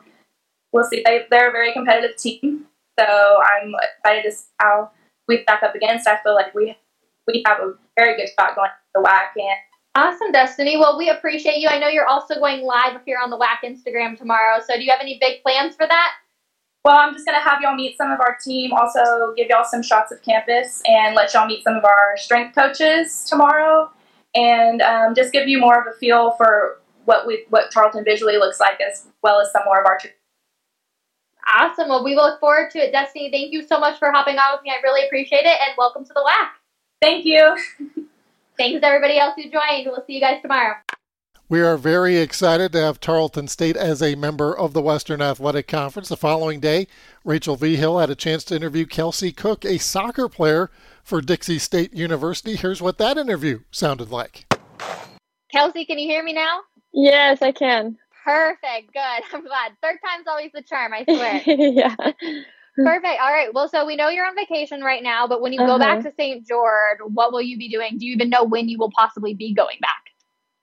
[0.72, 1.04] we'll see.
[1.06, 2.66] They, they're a very competitive team.
[3.00, 4.92] So I'm excited to see how
[5.28, 6.08] we stack up against.
[6.08, 6.76] I feel like we
[7.28, 9.58] we have a very good spot going to the WAC and
[9.94, 10.78] Awesome, Destiny.
[10.78, 11.68] Well, we appreciate you.
[11.68, 14.62] I know you're also going live here on the WAC Instagram tomorrow.
[14.66, 16.12] So, do you have any big plans for that?
[16.86, 19.66] Well, I'm just going to have y'all meet some of our team, also give y'all
[19.66, 23.92] some shots of campus, and let y'all meet some of our strength coaches tomorrow,
[24.34, 28.38] and um, just give you more of a feel for what we what Tarleton visually
[28.38, 30.00] looks like, as well as some more of our.
[31.54, 31.90] Awesome.
[31.90, 33.30] Well, we look forward to it, Destiny.
[33.30, 34.72] Thank you so much for hopping on with me.
[34.72, 36.48] I really appreciate it, and welcome to the WAC.
[37.02, 37.58] Thank you.
[38.62, 39.88] Thanks everybody else who joined.
[39.88, 40.76] We'll see you guys tomorrow.
[41.50, 45.68] We are very excited to have Tarleton State as a member of the Western Athletic
[45.68, 46.10] Conference.
[46.10, 46.88] The following day,
[47.26, 50.70] Rachel Vigil had a chance to interview Kelsey Cook, a soccer player
[51.04, 52.56] for Dixie State University.
[52.56, 54.46] Here's what that interview sounded like.
[55.52, 56.60] Kelsey, can you hear me now?
[56.94, 57.98] Yes, I can.
[58.24, 58.94] Perfect.
[58.94, 59.24] Good.
[59.34, 59.72] I'm glad.
[59.82, 61.42] Third time's always the charm, I swear.
[61.48, 61.96] yeah.
[62.86, 63.22] Perfect.
[63.22, 63.54] All right.
[63.54, 65.74] Well, so we know you're on vacation right now, but when you uh-huh.
[65.74, 66.10] go back uh-huh.
[66.10, 66.48] to St.
[66.48, 67.98] George, what will you be doing?
[67.98, 70.12] Do you even know when you will possibly be going back?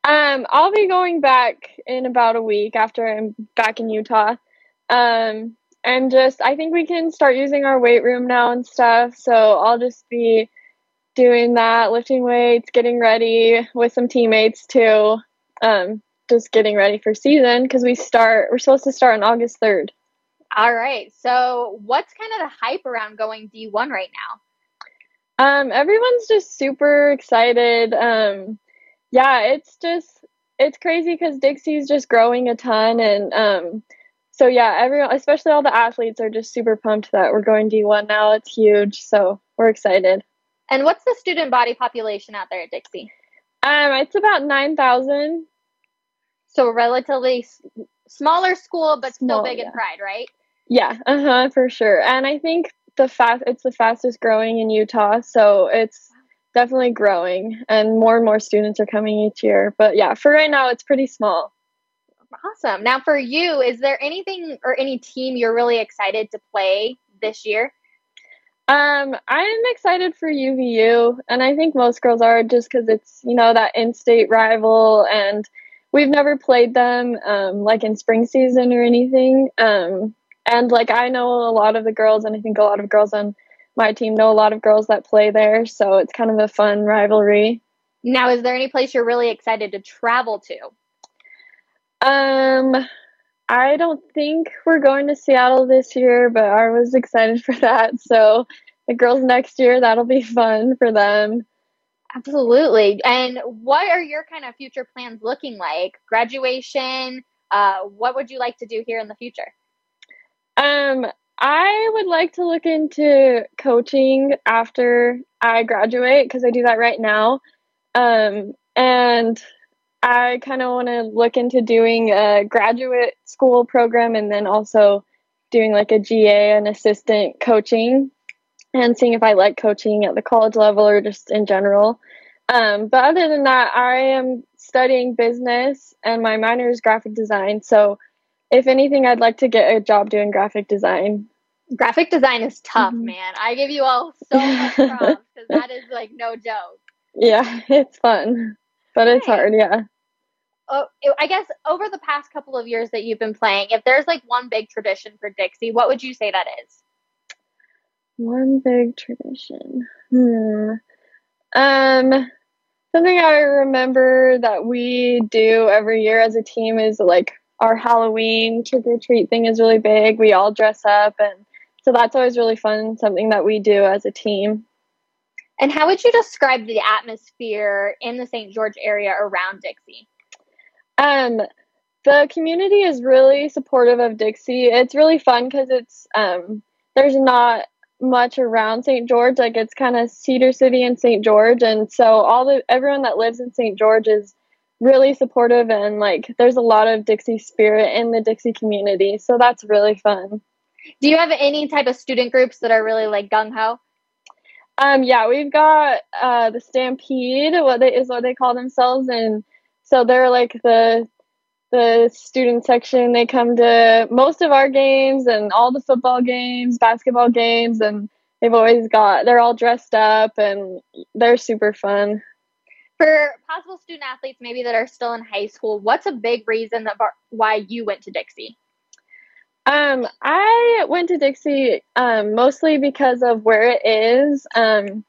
[0.04, 4.36] Um, I'll be going back in about a week after I'm back in Utah.
[4.88, 9.16] Um, and just I think we can start using our weight room now and stuff.
[9.16, 10.48] So I'll just be
[11.14, 15.18] doing that, lifting weights, getting ready with some teammates too.
[15.60, 16.00] Um,
[16.30, 18.48] just getting ready for season because we start.
[18.50, 19.92] We're supposed to start on August third.
[20.56, 21.12] All right.
[21.20, 24.40] So, what's kind of the hype around going D1 right now?
[25.38, 27.92] Um, everyone's just super excited.
[27.94, 28.58] Um,
[29.10, 30.24] yeah, it's just
[30.58, 33.82] it's crazy because Dixie's just growing a ton, and um,
[34.32, 38.08] so yeah, everyone, especially all the athletes, are just super pumped that we're going D1
[38.08, 38.32] now.
[38.32, 40.24] It's huge, so we're excited.
[40.70, 43.12] And what's the student body population out there at Dixie?
[43.62, 45.46] Um, it's about nine thousand.
[46.48, 47.46] So relatively
[48.08, 49.66] smaller school, but Small, still big yeah.
[49.66, 50.28] in pride, right?
[50.68, 52.00] Yeah, uh huh, for sure.
[52.02, 56.10] And I think the fast it's the fastest growing in Utah, so it's
[56.54, 59.74] definitely growing, and more and more students are coming each year.
[59.78, 61.52] But yeah, for right now, it's pretty small.
[62.44, 62.82] Awesome.
[62.82, 67.46] Now, for you, is there anything or any team you're really excited to play this
[67.46, 67.72] year?
[68.68, 73.34] Um, I'm excited for UVU, and I think most girls are just because it's you
[73.34, 75.48] know that in-state rival, and
[75.92, 79.48] we've never played them um, like in spring season or anything.
[79.56, 80.14] Um,
[80.50, 82.88] and like I know a lot of the girls, and I think a lot of
[82.88, 83.34] girls on
[83.76, 86.48] my team know a lot of girls that play there, so it's kind of a
[86.48, 87.60] fun rivalry.
[88.02, 92.06] Now, is there any place you're really excited to travel to?
[92.06, 92.86] Um,
[93.48, 98.00] I don't think we're going to Seattle this year, but I was excited for that.
[98.00, 98.46] So
[98.86, 101.42] the girls next year, that'll be fun for them.
[102.14, 103.00] Absolutely.
[103.04, 105.92] And what are your kind of future plans looking like?
[106.08, 107.22] Graduation?
[107.50, 109.52] Uh, what would you like to do here in the future?
[110.58, 111.06] Um,
[111.40, 116.98] I would like to look into coaching after I graduate because I do that right
[116.98, 117.40] now.
[117.94, 119.40] Um, and
[120.02, 125.04] I kind of want to look into doing a graduate school program and then also
[125.52, 128.10] doing like a GA and assistant coaching
[128.74, 132.00] and seeing if I like coaching at the college level or just in general.
[132.48, 137.62] Um, but other than that, I am studying business and my minor is graphic design.
[137.62, 137.98] So
[138.50, 141.26] if anything, I'd like to get a job doing graphic design.
[141.76, 143.06] Graphic design is tough, mm-hmm.
[143.06, 143.34] man.
[143.38, 146.80] I give you all so much props because that is like no joke.
[147.14, 148.56] Yeah, it's fun,
[148.94, 149.52] but it's hard.
[149.54, 149.82] Yeah.
[150.68, 150.84] uh,
[151.18, 154.22] I guess over the past couple of years that you've been playing, if there's like
[154.26, 156.82] one big tradition for Dixie, what would you say that is?
[158.16, 159.86] One big tradition.
[160.10, 160.72] Hmm.
[161.54, 162.30] Um,
[162.92, 168.64] something I remember that we do every year as a team is like our Halloween
[168.64, 170.18] trick or treat thing is really big.
[170.18, 171.44] We all dress up, and
[171.82, 172.96] so that's always really fun.
[172.96, 174.64] Something that we do as a team.
[175.60, 178.52] And how would you describe the atmosphere in the St.
[178.52, 180.06] George area around Dixie?
[180.98, 181.40] Um,
[182.04, 184.66] the community is really supportive of Dixie.
[184.66, 186.62] It's really fun because it's um,
[186.94, 187.66] there's not
[188.00, 189.08] much around St.
[189.08, 189.38] George.
[189.38, 191.24] Like it's kind of Cedar City and St.
[191.24, 193.76] George, and so all the everyone that lives in St.
[193.76, 194.34] George is
[194.80, 199.18] really supportive and like there's a lot of Dixie spirit in the Dixie community.
[199.18, 200.40] So that's really fun.
[201.00, 203.78] Do you have any type of student groups that are really like gung ho?
[204.78, 209.42] Um, yeah, we've got uh, the Stampede, what they is what they call themselves, and
[209.82, 211.08] so they're like the
[211.72, 213.12] the student section.
[213.12, 218.08] They come to most of our games and all the football games, basketball games, and
[218.40, 220.80] they've always got they're all dressed up and
[221.14, 222.22] they're super fun.
[222.98, 226.84] For possible student athletes, maybe that are still in high school, what's a big reason
[226.84, 226.96] that
[227.30, 228.56] why you went to Dixie?
[229.66, 234.46] Um, I went to Dixie um, mostly because of where it is.
[234.54, 235.04] Um,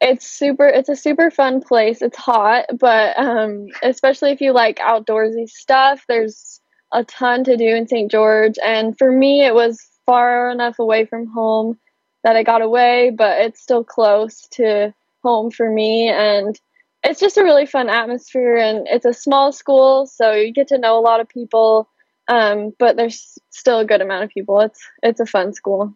[0.00, 0.66] it's super.
[0.66, 2.02] It's a super fun place.
[2.02, 6.60] It's hot, but um, especially if you like outdoorsy stuff, there's
[6.92, 8.10] a ton to do in St.
[8.10, 8.56] George.
[8.64, 11.78] And for me, it was far enough away from home
[12.22, 16.08] that I got away, but it's still close to home for me.
[16.08, 16.58] And
[17.04, 18.56] it's just a really fun atmosphere.
[18.56, 21.88] And it's a small school, so you get to know a lot of people
[22.28, 24.60] um, but there's still a good amount of people.
[24.60, 25.94] It's it's a fun school.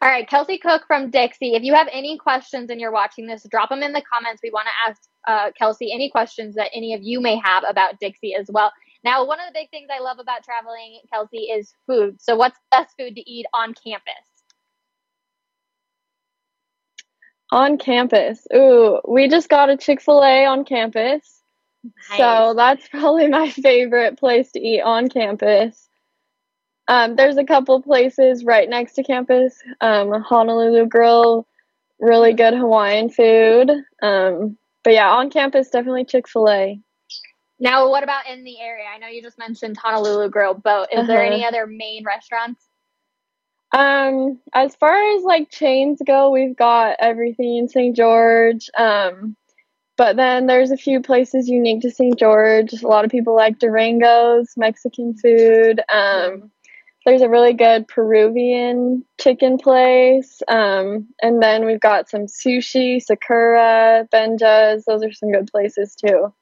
[0.00, 1.54] All right, Kelsey Cook from Dixie.
[1.54, 4.40] If you have any questions and you're watching this, drop them in the comments.
[4.42, 8.00] We want to ask uh, Kelsey any questions that any of you may have about
[8.00, 8.72] Dixie as well.
[9.04, 12.20] Now, one of the big things I love about traveling, Kelsey, is food.
[12.20, 14.31] So, what's the best food to eat on campus?
[17.52, 18.46] On campus.
[18.54, 21.42] Ooh, we just got a Chick fil A on campus.
[21.84, 22.18] Nice.
[22.18, 25.88] So that's probably my favorite place to eat on campus.
[26.88, 29.56] Um, there's a couple places right next to campus.
[29.80, 31.46] Um, Honolulu Grill,
[32.00, 33.70] really good Hawaiian food.
[34.02, 36.80] Um, but yeah, on campus, definitely Chick fil A.
[37.60, 38.86] Now, what about in the area?
[38.92, 41.06] I know you just mentioned Honolulu Grill, but is uh-huh.
[41.06, 42.64] there any other main restaurants?
[43.72, 47.96] Um, as far as like chains go, we've got everything in St.
[47.96, 48.68] George.
[48.76, 49.36] Um,
[49.96, 52.18] but then there's a few places unique to St.
[52.18, 52.72] George.
[52.82, 55.80] A lot of people like Durango's Mexican food.
[55.88, 56.50] Um,
[57.04, 60.40] there's a really good Peruvian chicken place.
[60.48, 64.84] Um, and then we've got some sushi, Sakura, Benja's.
[64.84, 66.32] Those are some good places too.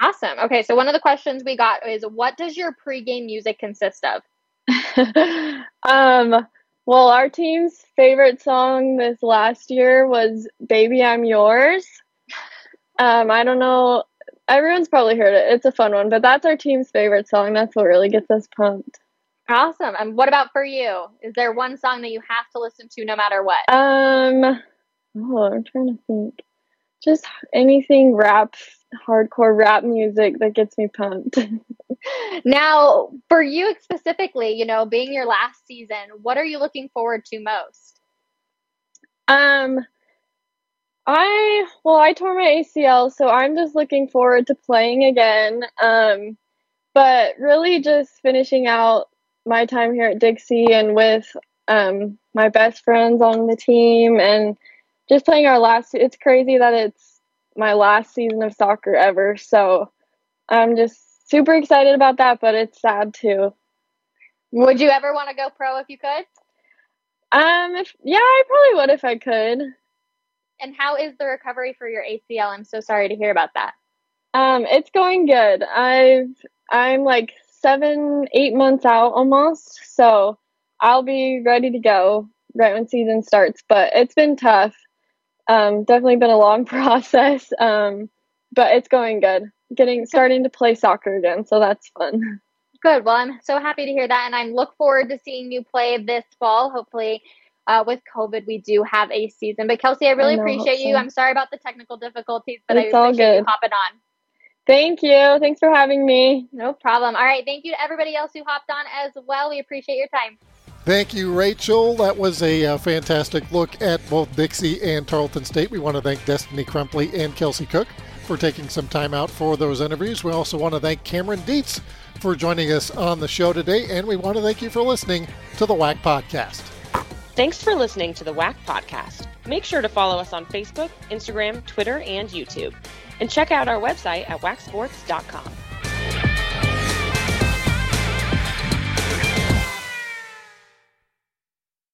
[0.00, 0.38] Awesome.
[0.44, 4.04] Okay, so one of the questions we got is what does your pregame music consist
[4.04, 4.22] of?
[5.88, 6.46] um,
[6.86, 11.86] well, our team's favorite song this last year was Baby I'm Yours.
[12.98, 14.04] Um, I don't know.
[14.46, 15.54] Everyone's probably heard it.
[15.54, 17.54] It's a fun one, but that's our team's favorite song.
[17.54, 18.98] That's what really gets us pumped.
[19.48, 19.94] Awesome.
[19.98, 21.06] And what about for you?
[21.22, 23.68] Is there one song that you have to listen to no matter what?
[23.68, 24.60] Um,
[25.16, 26.40] oh, I'm trying to think.
[27.02, 28.54] Just anything rap,
[29.06, 31.38] hardcore rap music that gets me pumped.
[32.44, 37.24] now, for you specifically, you know, being your last season, what are you looking forward
[37.26, 38.00] to most?
[39.28, 39.80] Um,
[41.06, 45.62] I well, I tore my ACL, so I'm just looking forward to playing again.
[45.82, 46.36] Um,
[46.94, 49.08] but really, just finishing out
[49.46, 51.36] my time here at Dixie and with
[51.68, 54.56] um, my best friends on the team, and
[55.08, 55.94] just playing our last.
[55.94, 57.13] It's crazy that it's
[57.56, 59.36] my last season of soccer ever.
[59.36, 59.90] So
[60.48, 63.54] I'm just super excited about that, but it's sad too.
[64.52, 66.24] Would you ever want to go pro if you could?
[67.32, 69.74] Um, if, yeah, I probably would if I could.
[70.60, 72.54] And how is the recovery for your ACL?
[72.54, 73.74] I'm so sorry to hear about that.
[74.34, 75.62] Um, it's going good.
[75.62, 76.34] I've
[76.70, 80.38] I'm like seven, eight months out almost, so
[80.80, 83.62] I'll be ready to go right when season starts.
[83.68, 84.74] But it's been tough.
[85.48, 87.52] Um, definitely been a long process.
[87.58, 88.08] Um,
[88.52, 89.50] but it's going good.
[89.74, 92.40] Getting starting to play soccer again, so that's fun.
[92.82, 93.04] Good.
[93.04, 95.98] Well, I'm so happy to hear that, and I look forward to seeing you play
[95.98, 96.70] this fall.
[96.70, 97.22] Hopefully,
[97.66, 99.66] uh, with COVID, we do have a season.
[99.66, 100.94] But Kelsey, I really I know, appreciate you.
[100.94, 100.98] So.
[100.98, 103.38] I'm sorry about the technical difficulties, but it's I appreciate all good.
[103.38, 104.00] you hopping on.
[104.66, 105.38] Thank you.
[105.40, 106.48] Thanks for having me.
[106.52, 107.16] No problem.
[107.16, 107.44] All right.
[107.44, 109.50] Thank you to everybody else who hopped on as well.
[109.50, 110.38] We appreciate your time.
[110.84, 111.96] Thank you, Rachel.
[111.96, 115.70] That was a uh, fantastic look at both Dixie and Tarleton State.
[115.70, 117.88] We want to thank Destiny Crumpley and Kelsey Cook
[118.26, 120.22] for taking some time out for those interviews.
[120.22, 121.80] We also want to thank Cameron Dietz
[122.20, 125.26] for joining us on the show today, and we want to thank you for listening
[125.56, 126.60] to the WAC Podcast.
[127.34, 129.26] Thanks for listening to the WAC Podcast.
[129.46, 132.74] Make sure to follow us on Facebook, Instagram, Twitter, and YouTube.
[133.20, 135.50] And check out our website at wacsports.com.